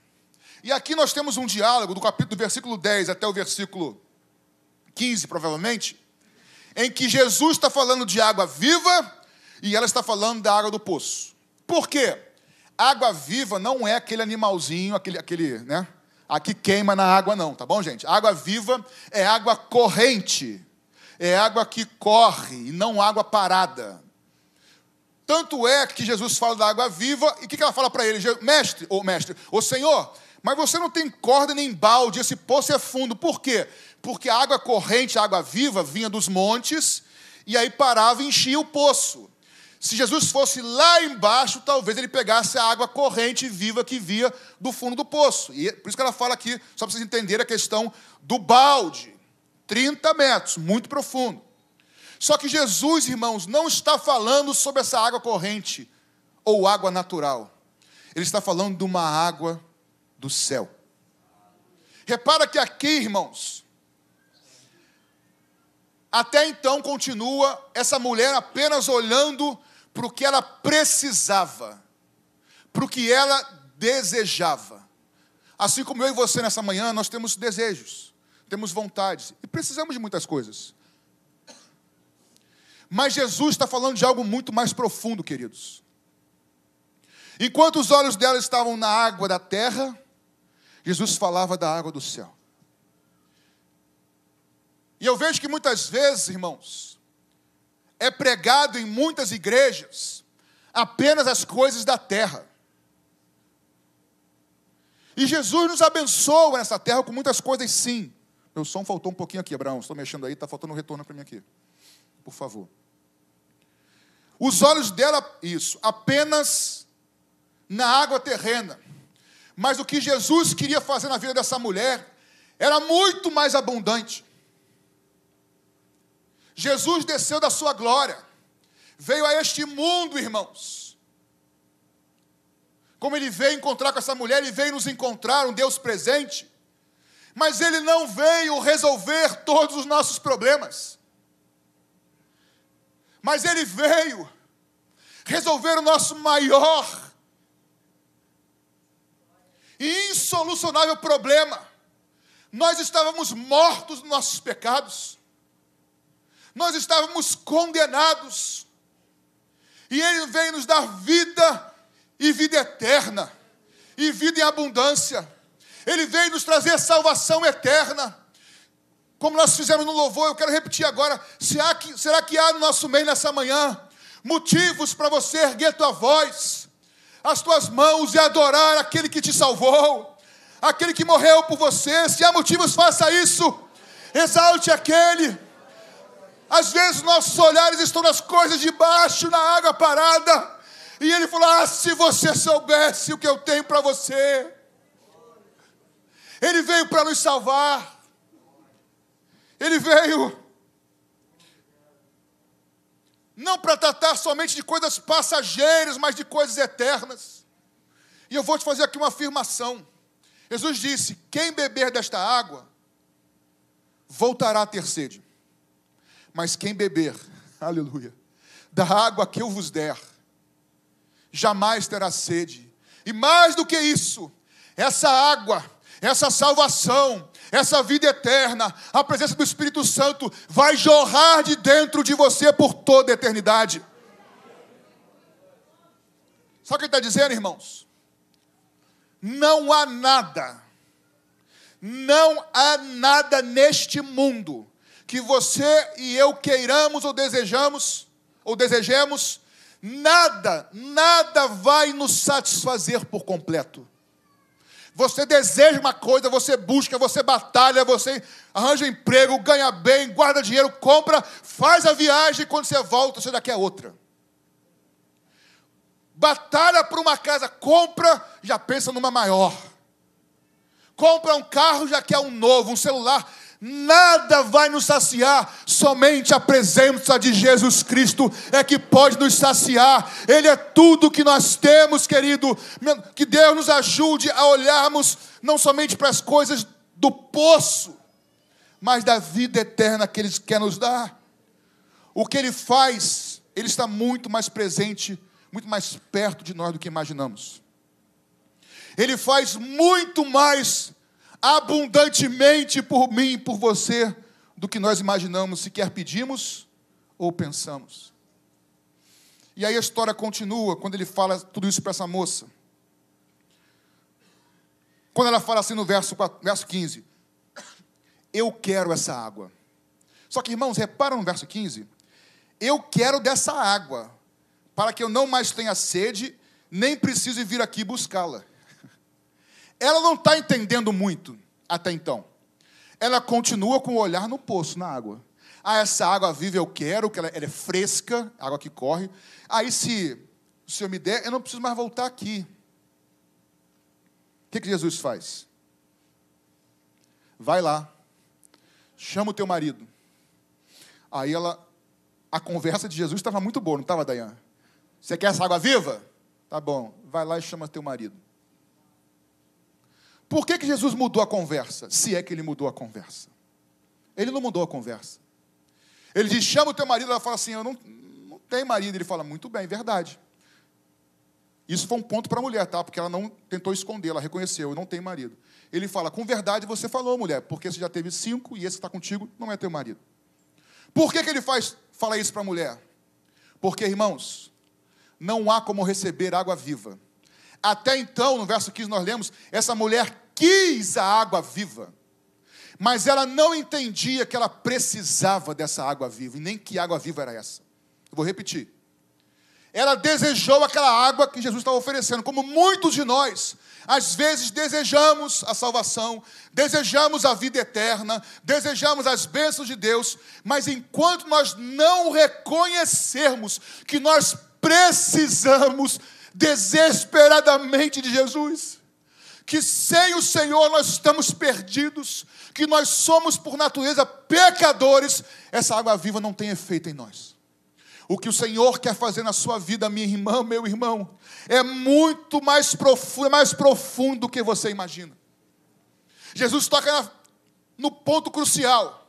E 0.62 0.72
aqui 0.72 0.94
nós 0.94 1.12
temos 1.12 1.36
um 1.36 1.46
diálogo 1.46 1.94
do 1.94 2.00
capítulo 2.00 2.36
do 2.36 2.38
versículo 2.38 2.76
10 2.76 3.08
até 3.08 3.26
o 3.26 3.32
versículo 3.32 4.00
15, 4.94 5.26
provavelmente, 5.28 5.98
em 6.76 6.90
que 6.90 7.08
Jesus 7.08 7.52
está 7.52 7.70
falando 7.70 8.04
de 8.04 8.20
água 8.20 8.46
viva 8.46 9.14
e 9.62 9.74
ela 9.76 9.86
está 9.86 10.02
falando 10.02 10.42
da 10.42 10.52
água 10.52 10.70
do 10.70 10.80
poço. 10.80 11.34
Por 11.66 11.88
quê? 11.88 12.18
Água 12.76 13.12
viva 13.12 13.58
não 13.58 13.86
é 13.86 13.94
aquele 13.94 14.22
animalzinho, 14.22 14.94
aquele, 14.94 15.18
aquele, 15.18 15.58
né? 15.60 15.86
Aqui 16.28 16.52
queima 16.52 16.94
na 16.94 17.04
água, 17.04 17.34
não, 17.34 17.54
tá 17.54 17.64
bom, 17.64 17.82
gente? 17.82 18.06
Água 18.06 18.34
viva 18.34 18.84
é 19.10 19.24
água 19.26 19.56
corrente, 19.56 20.64
é 21.18 21.36
água 21.36 21.66
que 21.66 21.84
corre 21.84 22.68
e 22.68 22.72
não 22.72 23.02
água 23.02 23.24
parada. 23.24 24.02
Tanto 25.26 25.66
é 25.68 25.86
que 25.86 26.06
Jesus 26.06 26.38
fala 26.38 26.56
da 26.56 26.68
água 26.68 26.88
viva, 26.88 27.36
e 27.42 27.44
o 27.44 27.48
que, 27.48 27.62
ela 27.62 27.72
fala 27.72 27.90
para 27.90 28.06
ele? 28.06 28.18
Mestre, 28.40 28.86
ou 28.88 29.04
mestre, 29.04 29.36
ô 29.50 29.60
Senhor, 29.60 30.10
mas 30.42 30.56
você 30.56 30.78
não 30.78 30.88
tem 30.88 31.10
corda 31.10 31.54
nem 31.54 31.72
balde, 31.72 32.20
esse 32.20 32.34
poço 32.34 32.72
é 32.72 32.78
fundo. 32.78 33.14
Por 33.14 33.40
quê? 33.40 33.68
Porque 34.00 34.30
a 34.30 34.36
água 34.36 34.58
corrente, 34.58 35.18
a 35.18 35.24
água 35.24 35.42
viva, 35.42 35.82
vinha 35.82 36.08
dos 36.08 36.28
montes, 36.28 37.02
e 37.46 37.56
aí 37.56 37.68
parava 37.68 38.22
e 38.22 38.28
enchia 38.28 38.58
o 38.58 38.64
poço. 38.64 39.28
Se 39.80 39.94
Jesus 39.94 40.30
fosse 40.30 40.60
lá 40.60 41.02
embaixo, 41.02 41.60
talvez 41.60 41.98
ele 41.98 42.08
pegasse 42.08 42.58
a 42.58 42.64
água 42.64 42.88
corrente 42.88 43.48
viva 43.48 43.84
que 43.84 43.98
via 43.98 44.32
do 44.60 44.72
fundo 44.72 44.96
do 44.96 45.04
poço. 45.04 45.52
E 45.52 45.68
é 45.68 45.72
por 45.72 45.88
isso 45.88 45.96
que 45.96 46.02
ela 46.02 46.12
fala 46.12 46.34
aqui, 46.34 46.60
só 46.74 46.86
para 46.86 46.92
vocês 46.92 47.04
entenderem 47.04 47.42
a 47.42 47.46
questão 47.46 47.92
do 48.22 48.38
balde. 48.38 49.17
30 49.68 50.14
metros, 50.14 50.56
muito 50.56 50.88
profundo. 50.88 51.40
Só 52.18 52.36
que 52.36 52.48
Jesus, 52.48 53.06
irmãos, 53.06 53.46
não 53.46 53.68
está 53.68 53.96
falando 53.96 54.52
sobre 54.52 54.80
essa 54.80 54.98
água 54.98 55.20
corrente 55.20 55.88
ou 56.44 56.66
água 56.66 56.90
natural. 56.90 57.54
Ele 58.14 58.24
está 58.24 58.40
falando 58.40 58.76
de 58.76 58.82
uma 58.82 59.02
água 59.02 59.62
do 60.18 60.28
céu. 60.28 60.68
Repara 62.04 62.48
que 62.48 62.58
aqui, 62.58 62.88
irmãos, 62.88 63.64
até 66.10 66.46
então 66.48 66.80
continua 66.80 67.70
essa 67.74 67.98
mulher 67.98 68.34
apenas 68.34 68.88
olhando 68.88 69.56
para 69.92 70.06
o 70.06 70.10
que 70.10 70.24
ela 70.24 70.40
precisava, 70.40 71.80
para 72.72 72.84
o 72.84 72.88
que 72.88 73.12
ela 73.12 73.42
desejava. 73.76 74.88
Assim 75.58 75.84
como 75.84 76.02
eu 76.02 76.08
e 76.08 76.14
você 76.14 76.40
nessa 76.40 76.62
manhã, 76.62 76.92
nós 76.92 77.08
temos 77.08 77.36
desejos, 77.36 78.07
temos 78.48 78.72
vontades 78.72 79.34
e 79.42 79.46
precisamos 79.46 79.94
de 79.94 80.00
muitas 80.00 80.26
coisas. 80.26 80.74
Mas 82.90 83.12
Jesus 83.12 83.50
está 83.50 83.66
falando 83.66 83.96
de 83.96 84.04
algo 84.04 84.24
muito 84.24 84.52
mais 84.52 84.72
profundo, 84.72 85.22
queridos. 85.22 85.82
Enquanto 87.38 87.78
os 87.78 87.90
olhos 87.90 88.16
dela 88.16 88.38
estavam 88.38 88.76
na 88.76 88.88
água 88.88 89.28
da 89.28 89.38
terra, 89.38 89.96
Jesus 90.82 91.16
falava 91.16 91.56
da 91.56 91.72
água 91.72 91.92
do 91.92 92.00
céu. 92.00 92.34
E 95.00 95.06
eu 95.06 95.16
vejo 95.16 95.40
que 95.40 95.46
muitas 95.46 95.88
vezes, 95.88 96.28
irmãos, 96.28 96.98
é 98.00 98.10
pregado 98.10 98.78
em 98.78 98.84
muitas 98.84 99.30
igrejas 99.30 100.24
apenas 100.72 101.26
as 101.26 101.44
coisas 101.44 101.84
da 101.84 101.98
terra. 101.98 102.46
E 105.16 105.26
Jesus 105.26 105.68
nos 105.68 105.82
abençoa 105.82 106.58
nessa 106.58 106.78
terra 106.78 107.02
com 107.02 107.12
muitas 107.12 107.40
coisas, 107.40 107.70
sim. 107.70 108.12
Meu 108.58 108.64
som 108.64 108.84
faltou 108.84 109.12
um 109.12 109.14
pouquinho 109.14 109.40
aqui, 109.40 109.54
Abraão. 109.54 109.78
Estou 109.78 109.94
mexendo 109.94 110.26
aí, 110.26 110.32
está 110.32 110.48
faltando 110.48 110.72
um 110.72 110.76
retorno 110.76 111.04
para 111.04 111.14
mim 111.14 111.20
aqui. 111.20 111.40
Por 112.24 112.34
favor. 112.34 112.68
Os 114.36 114.62
olhos 114.62 114.90
dela, 114.90 115.24
isso, 115.40 115.78
apenas 115.80 116.84
na 117.68 117.86
água 117.86 118.18
terrena. 118.18 118.76
Mas 119.54 119.78
o 119.78 119.84
que 119.84 120.00
Jesus 120.00 120.54
queria 120.54 120.80
fazer 120.80 121.08
na 121.08 121.18
vida 121.18 121.32
dessa 121.32 121.56
mulher 121.56 122.12
era 122.58 122.80
muito 122.80 123.30
mais 123.30 123.54
abundante. 123.54 124.24
Jesus 126.56 127.04
desceu 127.04 127.38
da 127.38 127.50
sua 127.50 127.72
glória, 127.72 128.18
veio 128.98 129.24
a 129.24 129.34
este 129.34 129.64
mundo, 129.64 130.18
irmãos. 130.18 130.98
Como 132.98 133.14
ele 133.14 133.30
veio 133.30 133.56
encontrar 133.56 133.92
com 133.92 134.00
essa 134.00 134.16
mulher, 134.16 134.42
ele 134.42 134.50
veio 134.50 134.72
nos 134.72 134.88
encontrar, 134.88 135.46
um 135.46 135.52
Deus 135.52 135.78
presente. 135.78 136.57
Mas 137.38 137.60
ele 137.60 137.80
não 137.80 138.06
veio 138.08 138.58
resolver 138.58 139.44
todos 139.44 139.76
os 139.76 139.86
nossos 139.86 140.18
problemas. 140.18 140.98
Mas 143.22 143.44
ele 143.44 143.64
veio 143.64 144.28
resolver 145.24 145.78
o 145.78 145.82
nosso 145.82 146.16
maior 146.16 147.10
e 149.78 150.10
insolucionável 150.10 150.96
problema. 150.96 151.66
Nós 152.50 152.80
estávamos 152.80 153.32
mortos 153.32 154.00
nos 154.00 154.08
nossos 154.08 154.40
pecados 154.40 155.18
nós 156.58 156.74
estávamos 156.74 157.36
condenados. 157.36 158.66
E 159.88 160.00
Ele 160.00 160.26
veio 160.26 160.52
nos 160.52 160.66
dar 160.66 160.84
vida 160.98 161.74
e 162.18 162.32
vida 162.32 162.58
eterna, 162.58 163.32
e 163.96 164.10
vida 164.10 164.40
em 164.40 164.42
abundância. 164.42 165.26
Ele 165.88 166.06
veio 166.06 166.30
nos 166.30 166.44
trazer 166.44 166.78
salvação 166.78 167.44
eterna. 167.46 168.16
Como 169.18 169.36
nós 169.36 169.56
fizemos 169.56 169.86
no 169.86 169.92
louvor, 169.92 170.28
eu 170.28 170.34
quero 170.34 170.52
repetir 170.52 170.84
agora: 170.84 171.18
será 171.40 171.74
que, 171.74 171.98
será 171.98 172.20
que 172.20 172.36
há 172.36 172.52
no 172.52 172.58
nosso 172.58 172.88
meio 172.88 173.06
nessa 173.06 173.32
manhã 173.32 173.80
motivos 174.22 174.92
para 174.92 175.08
você 175.08 175.38
erguer 175.38 175.72
tua 175.72 175.92
voz, 175.92 176.68
as 177.24 177.40
tuas 177.40 177.70
mãos 177.70 178.12
e 178.12 178.18
adorar 178.18 178.76
aquele 178.78 179.08
que 179.08 179.22
te 179.22 179.32
salvou, 179.32 180.16
aquele 180.60 180.92
que 180.92 181.06
morreu 181.06 181.44
por 181.44 181.56
você? 181.56 182.06
Se 182.08 182.22
há 182.22 182.32
motivos, 182.32 182.74
faça 182.74 183.10
isso. 183.10 183.58
Exalte 184.12 184.70
aquele 184.70 185.48
às 186.50 186.72
vezes 186.72 187.02
nossos 187.02 187.38
olhares 187.38 187.80
estão 187.80 188.02
nas 188.02 188.20
coisas 188.20 188.60
de 188.60 188.70
baixo, 188.70 189.30
na 189.30 189.38
água 189.38 189.72
parada. 189.72 190.58
E 191.00 191.10
ele 191.10 191.28
falou: 191.28 191.48
Ah, 191.48 191.66
se 191.66 191.94
você 191.94 192.34
soubesse 192.34 193.12
o 193.12 193.18
que 193.18 193.26
eu 193.26 193.38
tenho 193.38 193.64
para 193.64 193.80
você. 193.80 194.57
Ele 196.40 196.62
veio 196.62 196.88
para 196.88 197.04
nos 197.04 197.18
salvar. 197.18 198.02
Ele 199.58 199.78
veio 199.78 200.48
não 203.36 203.56
para 203.56 203.76
tratar 203.76 204.16
somente 204.16 204.56
de 204.56 204.62
coisas 204.64 204.98
passageiras, 204.98 205.96
mas 205.96 206.14
de 206.14 206.24
coisas 206.24 206.58
eternas. 206.58 207.46
E 208.28 208.34
eu 208.34 208.42
vou 208.42 208.58
te 208.58 208.64
fazer 208.64 208.82
aqui 208.82 208.98
uma 208.98 209.08
afirmação. 209.08 209.86
Jesus 210.50 210.78
disse: 210.78 211.16
Quem 211.30 211.52
beber 211.52 211.90
desta 211.90 212.18
água 212.18 212.68
voltará 214.08 214.62
a 214.62 214.66
ter 214.66 214.84
sede. 214.84 215.22
Mas 216.32 216.56
quem 216.56 216.74
beber, 216.74 217.14
aleluia, 217.60 218.12
da 218.72 218.84
água 218.84 219.26
que 219.26 219.40
eu 219.40 219.50
vos 219.50 219.70
der, 219.70 219.98
jamais 221.30 221.86
terá 221.86 222.10
sede. 222.10 222.72
E 223.04 223.12
mais 223.12 223.54
do 223.54 223.64
que 223.64 223.78
isso, 223.78 224.30
essa 224.76 225.08
água, 225.08 225.64
essa 226.00 226.30
salvação, 226.30 227.28
essa 227.50 227.82
vida 227.82 228.08
eterna, 228.08 228.72
a 228.92 229.02
presença 229.02 229.34
do 229.34 229.42
Espírito 229.42 229.84
Santo 229.84 230.32
vai 230.48 230.76
jorrar 230.76 231.42
de 231.42 231.56
dentro 231.56 232.04
de 232.04 232.14
você 232.14 232.52
por 232.52 232.72
toda 232.74 233.12
a 233.12 233.14
eternidade. 233.14 233.84
Sabe 236.62 236.76
o 236.76 236.78
que 236.78 236.84
ele 236.84 236.86
está 236.86 237.00
dizendo, 237.00 237.32
irmãos? 237.32 237.86
Não 239.20 239.72
há 239.72 239.86
nada, 239.86 240.62
Não 241.80 242.44
há 242.52 242.76
nada 242.78 243.40
neste 243.40 244.00
mundo 244.00 244.70
que 245.06 245.20
você 245.20 245.92
e 245.96 246.16
eu 246.16 246.34
queiramos 246.34 247.04
ou 247.04 247.12
desejamos, 247.14 248.06
ou 248.44 248.54
desejemos, 248.54 249.40
nada, 249.80 250.68
nada 250.72 251.46
vai 251.46 251.94
nos 251.94 252.12
satisfazer 252.12 253.06
por 253.06 253.24
completo. 253.24 253.87
Você 254.98 255.24
deseja 255.24 255.78
uma 255.78 255.94
coisa, 255.94 256.28
você 256.28 256.56
busca, 256.56 256.98
você 256.98 257.22
batalha, 257.22 257.84
você 257.84 258.20
arranja 258.52 258.84
emprego, 258.84 259.38
ganha 259.38 259.70
bem, 259.70 260.12
guarda 260.12 260.42
dinheiro, 260.42 260.72
compra, 260.72 261.22
faz 261.22 261.86
a 261.86 261.92
viagem 261.92 262.42
e 262.42 262.46
quando 262.46 262.64
você 262.64 262.82
volta, 262.82 263.20
você 263.20 263.30
já 263.30 263.40
quer 263.40 263.54
outra. 263.54 263.94
Batalha 266.12 266.82
por 266.82 266.98
uma 266.98 267.16
casa, 267.16 267.48
compra, 267.48 268.20
já 268.42 268.58
pensa 268.58 268.90
numa 268.90 269.08
maior. 269.08 269.56
Compra 270.96 271.36
um 271.36 271.44
carro, 271.44 271.86
já 271.86 272.02
quer 272.02 272.18
um 272.18 272.32
novo, 272.32 272.72
um 272.72 272.76
celular, 272.76 273.24
Nada 273.60 274.42
vai 274.42 274.68
nos 274.68 274.84
saciar, 274.84 275.52
somente 275.66 276.32
a 276.32 276.38
presença 276.38 277.18
de 277.18 277.34
Jesus 277.34 277.82
Cristo 277.82 278.32
é 278.52 278.62
que 278.62 278.78
pode 278.78 279.18
nos 279.18 279.34
saciar. 279.34 280.08
Ele 280.28 280.46
é 280.46 280.54
tudo 280.54 281.10
que 281.10 281.24
nós 281.24 281.56
temos, 281.56 282.06
querido. 282.06 282.56
Que 283.16 283.26
Deus 283.26 283.56
nos 283.56 283.68
ajude 283.68 284.30
a 284.30 284.46
olharmos 284.46 285.18
não 285.42 285.58
somente 285.58 285.96
para 285.96 286.08
as 286.08 286.20
coisas 286.20 286.64
do 286.94 287.10
poço, 287.10 287.96
mas 288.80 289.02
da 289.02 289.18
vida 289.18 289.60
eterna 289.60 290.06
que 290.06 290.20
Ele 290.20 290.30
quer 290.30 290.60
nos 290.60 290.78
dar. 290.78 291.20
O 292.14 292.26
que 292.26 292.38
Ele 292.38 292.52
faz, 292.52 293.42
Ele 293.56 293.66
está 293.66 293.88
muito 293.88 294.30
mais 294.30 294.48
presente, 294.48 295.18
muito 295.50 295.66
mais 295.66 295.98
perto 296.12 296.44
de 296.44 296.54
nós 296.54 296.72
do 296.72 296.78
que 296.78 296.86
imaginamos. 296.86 297.60
Ele 298.96 299.16
faz 299.16 299.56
muito 299.56 300.24
mais 300.24 300.92
abundantemente 301.40 302.82
por 302.82 303.10
mim 303.10 303.32
e 303.32 303.38
por 303.38 303.56
você 303.56 304.14
do 304.56 304.68
que 304.68 304.78
nós 304.78 305.00
imaginamos, 305.00 305.60
sequer 305.60 305.90
pedimos 305.90 306.66
ou 307.16 307.30
pensamos. 307.32 308.12
E 309.56 309.64
aí 309.64 309.76
a 309.76 309.80
história 309.80 310.14
continua 310.14 310.76
quando 310.76 310.94
ele 310.94 311.04
fala 311.04 311.38
tudo 311.40 311.68
isso 311.68 311.82
para 311.82 311.90
essa 311.90 312.06
moça. 312.06 312.46
Quando 315.12 315.28
ela 315.28 315.40
fala 315.40 315.60
assim 315.60 315.74
no 315.74 315.84
verso, 315.84 316.14
4, 316.14 316.38
verso 316.42 316.66
15: 316.66 317.04
Eu 318.32 318.52
quero 318.52 318.92
essa 318.92 319.12
água. 319.12 319.50
Só 320.28 320.42
que, 320.42 320.52
irmãos, 320.52 320.76
reparam 320.76 321.16
no 321.16 321.24
verso 321.24 321.44
15: 321.46 321.88
Eu 322.60 322.80
quero 322.80 323.18
dessa 323.18 323.52
água, 323.52 324.10
para 324.76 324.92
que 324.92 325.02
eu 325.02 325.08
não 325.08 325.26
mais 325.26 325.50
tenha 325.50 325.74
sede, 325.74 326.38
nem 326.70 326.96
precise 326.96 327.42
vir 327.42 327.60
aqui 327.60 327.82
buscá-la. 327.82 328.44
Ela 329.80 330.00
não 330.00 330.14
está 330.14 330.36
entendendo 330.36 330.92
muito 330.92 331.38
até 331.68 331.92
então. 331.92 332.24
Ela 332.98 333.20
continua 333.20 333.80
com 333.80 333.94
o 333.94 333.98
olhar 333.98 334.28
no 334.28 334.38
poço, 334.38 334.78
na 334.78 334.86
água. 334.86 335.24
Ah, 335.62 335.78
essa 335.78 336.06
água 336.06 336.32
viva 336.32 336.56
eu 336.56 336.66
quero, 336.66 337.10
que 337.10 337.18
ela, 337.18 337.28
ela 337.28 337.44
é 337.44 337.48
fresca, 337.48 338.32
água 338.38 338.58
que 338.58 338.70
corre. 338.70 339.10
Aí, 339.48 339.70
se 339.70 340.18
o 340.66 340.70
Senhor 340.70 340.88
me 340.88 340.98
der, 340.98 341.24
eu 341.24 341.30
não 341.30 341.40
preciso 341.40 341.62
mais 341.62 341.76
voltar 341.76 342.06
aqui. 342.06 342.46
O 344.46 344.50
que, 344.50 344.60
que 344.60 344.68
Jesus 344.68 344.98
faz? 344.98 345.46
Vai 347.38 347.60
lá, 347.60 347.92
chama 348.96 349.30
o 349.30 349.34
teu 349.34 349.46
marido. 349.46 349.86
Aí 351.10 351.32
ela, 351.32 351.64
a 352.32 352.40
conversa 352.40 352.88
de 352.88 352.96
Jesus 352.96 353.18
estava 353.18 353.40
muito 353.40 353.60
boa, 353.60 353.76
não 353.76 353.82
estava, 353.82 354.04
Dayan? 354.04 354.36
Você 355.00 355.16
quer 355.16 355.28
essa 355.28 355.44
água 355.44 355.58
viva? 355.58 356.02
Tá 356.48 356.60
bom, 356.60 356.92
vai 357.04 357.24
lá 357.24 357.38
e 357.38 357.42
chama 357.42 357.68
teu 357.68 357.82
marido. 357.82 358.16
Por 360.28 360.46
que, 360.46 360.58
que 360.58 360.66
Jesus 360.66 360.94
mudou 360.94 361.22
a 361.22 361.26
conversa? 361.26 361.88
Se 361.90 362.14
é 362.14 362.22
que 362.22 362.34
ele 362.34 362.42
mudou 362.42 362.68
a 362.68 362.72
conversa. 362.72 363.28
Ele 364.16 364.30
não 364.30 364.40
mudou 364.40 364.62
a 364.62 364.66
conversa. 364.66 365.18
Ele 366.14 366.28
diz: 366.28 366.44
chama 366.44 366.70
o 366.72 366.74
teu 366.74 366.84
marido. 366.84 367.10
Ela 367.10 367.20
fala 367.20 367.36
assim: 367.36 367.52
eu 367.52 367.64
não, 367.64 367.76
não 368.28 368.38
tenho 368.48 368.66
marido. 368.66 368.94
Ele 368.94 369.04
fala: 369.04 369.24
muito 369.24 369.48
bem, 369.48 369.66
verdade. 369.66 370.18
Isso 371.66 371.86
foi 371.86 371.98
um 371.98 372.02
ponto 372.02 372.28
para 372.28 372.38
a 372.38 372.42
mulher, 372.42 372.66
tá? 372.66 372.82
Porque 372.82 372.98
ela 372.98 373.08
não 373.08 373.28
tentou 373.48 373.72
esconder, 373.72 374.10
ela 374.10 374.20
reconheceu: 374.20 374.70
eu 374.70 374.74
não 374.74 374.84
tenho 374.84 375.02
marido. 375.02 375.36
Ele 375.72 375.88
fala: 375.88 376.10
com 376.10 376.24
verdade 376.24 376.66
você 376.66 376.88
falou, 376.88 377.16
mulher, 377.16 377.42
porque 377.42 377.70
você 377.70 377.78
já 377.78 377.88
teve 377.88 378.10
cinco 378.10 378.56
e 378.56 378.64
esse 378.66 378.76
que 378.76 378.78
está 378.78 378.88
contigo 378.88 379.28
não 379.38 379.50
é 379.50 379.56
teu 379.56 379.70
marido. 379.70 380.00
Por 380.92 381.12
que, 381.12 381.22
que 381.22 381.30
ele 381.30 381.42
faz, 381.42 381.76
fala 381.92 382.18
isso 382.18 382.32
para 382.32 382.42
a 382.42 382.44
mulher? 382.44 382.82
Porque, 383.60 383.84
irmãos, 383.84 384.52
não 385.18 385.50
há 385.50 385.60
como 385.60 385.82
receber 385.82 386.34
água 386.34 386.56
viva 386.56 386.98
até 387.62 387.96
então, 387.96 388.38
no 388.38 388.46
verso 388.46 388.70
15 388.70 388.88
nós 388.88 389.04
lemos, 389.04 389.32
essa 389.50 389.74
mulher 389.74 390.30
quis 390.34 390.96
a 390.96 391.04
água 391.04 391.42
viva, 391.42 391.92
mas 392.78 393.06
ela 393.06 393.26
não 393.26 393.54
entendia 393.54 394.24
que 394.24 394.36
ela 394.36 394.48
precisava 394.48 395.54
dessa 395.54 395.84
água 395.84 396.08
viva, 396.08 396.36
e 396.36 396.40
nem 396.40 396.56
que 396.56 396.78
água 396.78 396.98
viva 396.98 397.22
era 397.22 397.32
essa. 397.32 397.60
Eu 398.10 398.16
vou 398.16 398.24
repetir. 398.24 398.72
Ela 399.72 399.94
desejou 399.94 400.64
aquela 400.64 401.06
água 401.06 401.28
que 401.28 401.42
Jesus 401.42 401.60
estava 401.60 401.76
oferecendo, 401.76 402.22
como 402.22 402.42
muitos 402.42 402.94
de 402.94 403.04
nós, 403.04 403.56
às 403.86 404.14
vezes 404.14 404.50
desejamos 404.50 405.44
a 405.44 405.54
salvação, 405.54 406.22
desejamos 406.52 407.24
a 407.24 407.34
vida 407.34 407.58
eterna, 407.58 408.22
desejamos 408.42 409.06
as 409.06 409.26
bênçãos 409.26 409.66
de 409.66 409.76
Deus, 409.76 410.18
mas 410.44 410.68
enquanto 410.68 411.26
nós 411.26 411.54
não 411.54 412.12
reconhecermos 412.12 413.60
que 413.86 413.98
nós 413.98 414.36
precisamos 414.60 416.00
desesperadamente 416.38 418.00
de 418.00 418.12
Jesus, 418.12 418.78
que 419.44 419.60
sem 419.60 420.14
o 420.14 420.22
Senhor 420.22 420.70
nós 420.70 420.86
estamos 420.86 421.32
perdidos, 421.32 422.24
que 422.54 422.64
nós 422.64 422.88
somos 422.88 423.36
por 423.36 423.56
natureza 423.56 424.06
pecadores, 424.06 425.24
essa 425.50 425.74
água 425.74 425.96
viva 425.96 426.20
não 426.20 426.32
tem 426.32 426.50
efeito 426.50 426.88
em 426.88 426.92
nós. 426.92 427.36
O 428.06 428.16
que 428.16 428.28
o 428.28 428.32
Senhor 428.32 428.78
quer 428.78 428.94
fazer 428.94 429.24
na 429.24 429.32
sua 429.32 429.58
vida, 429.58 429.90
minha 429.90 430.06
irmã, 430.06 430.44
meu 430.44 430.64
irmão, 430.64 431.18
é 431.48 431.62
muito 431.62 432.40
mais 432.40 432.74
profundo, 432.74 433.26
é 433.26 433.30
mais 433.30 433.52
profundo 433.52 434.20
do 434.20 434.28
que 434.28 434.42
você 434.42 434.70
imagina. 434.70 435.18
Jesus 436.34 436.68
toca 436.68 436.92
na, 436.92 437.10
no 437.76 437.90
ponto 437.90 438.30
crucial. 438.30 439.06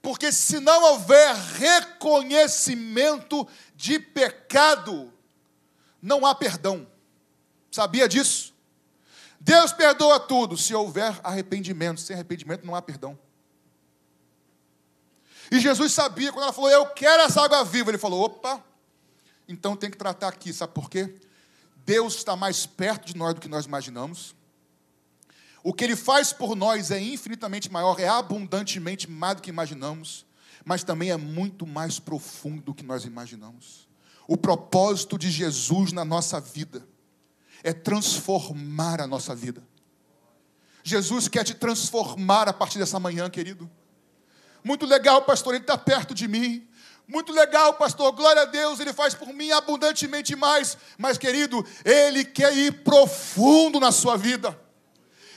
Porque 0.00 0.30
se 0.30 0.60
não 0.60 0.92
houver 0.92 1.34
reconhecimento 1.34 3.46
de 3.74 3.98
pecado, 3.98 5.12
não 6.08 6.26
há 6.26 6.34
perdão. 6.34 6.86
Sabia 7.70 8.08
disso? 8.08 8.54
Deus 9.38 9.72
perdoa 9.72 10.18
tudo 10.18 10.56
se 10.56 10.74
houver 10.74 11.20
arrependimento. 11.22 12.00
Sem 12.00 12.14
arrependimento 12.14 12.66
não 12.66 12.74
há 12.74 12.82
perdão. 12.82 13.16
E 15.50 15.60
Jesus 15.60 15.92
sabia, 15.92 16.32
quando 16.32 16.44
ela 16.44 16.52
falou, 16.52 16.70
Eu 16.70 16.86
quero 16.86 17.22
essa 17.22 17.42
água 17.42 17.64
viva, 17.64 17.90
ele 17.90 17.98
falou: 17.98 18.24
opa, 18.24 18.62
então 19.46 19.76
tem 19.76 19.90
que 19.90 19.96
tratar 19.96 20.28
aqui, 20.28 20.52
sabe 20.52 20.72
por 20.72 20.90
quê? 20.90 21.14
Deus 21.76 22.16
está 22.16 22.36
mais 22.36 22.66
perto 22.66 23.06
de 23.06 23.16
nós 23.16 23.34
do 23.34 23.40
que 23.40 23.48
nós 23.48 23.64
imaginamos. 23.64 24.34
O 25.62 25.72
que 25.72 25.84
ele 25.84 25.96
faz 25.96 26.32
por 26.32 26.54
nós 26.54 26.90
é 26.90 27.00
infinitamente 27.00 27.70
maior, 27.70 27.98
é 27.98 28.08
abundantemente 28.08 29.10
mais 29.10 29.36
do 29.36 29.42
que 29.42 29.50
imaginamos, 29.50 30.26
mas 30.64 30.84
também 30.84 31.10
é 31.10 31.16
muito 31.16 31.66
mais 31.66 31.98
profundo 31.98 32.62
do 32.62 32.74
que 32.74 32.84
nós 32.84 33.04
imaginamos. 33.04 33.87
O 34.28 34.36
propósito 34.36 35.18
de 35.18 35.30
Jesus 35.30 35.90
na 35.90 36.04
nossa 36.04 36.38
vida 36.38 36.86
é 37.64 37.72
transformar 37.72 39.00
a 39.00 39.06
nossa 39.06 39.34
vida. 39.34 39.66
Jesus 40.84 41.28
quer 41.28 41.44
te 41.44 41.54
transformar 41.54 42.46
a 42.46 42.52
partir 42.52 42.78
dessa 42.78 43.00
manhã, 43.00 43.30
querido. 43.30 43.68
Muito 44.62 44.84
legal, 44.84 45.22
pastor, 45.22 45.54
ele 45.54 45.64
está 45.64 45.78
perto 45.78 46.14
de 46.14 46.28
mim. 46.28 46.68
Muito 47.06 47.32
legal, 47.32 47.72
pastor, 47.74 48.12
glória 48.12 48.42
a 48.42 48.44
Deus, 48.44 48.80
ele 48.80 48.92
faz 48.92 49.14
por 49.14 49.28
mim 49.32 49.50
abundantemente 49.50 50.36
mais. 50.36 50.76
Mas, 50.98 51.16
querido, 51.16 51.64
ele 51.82 52.22
quer 52.22 52.54
ir 52.54 52.84
profundo 52.84 53.80
na 53.80 53.90
sua 53.90 54.18
vida. 54.18 54.60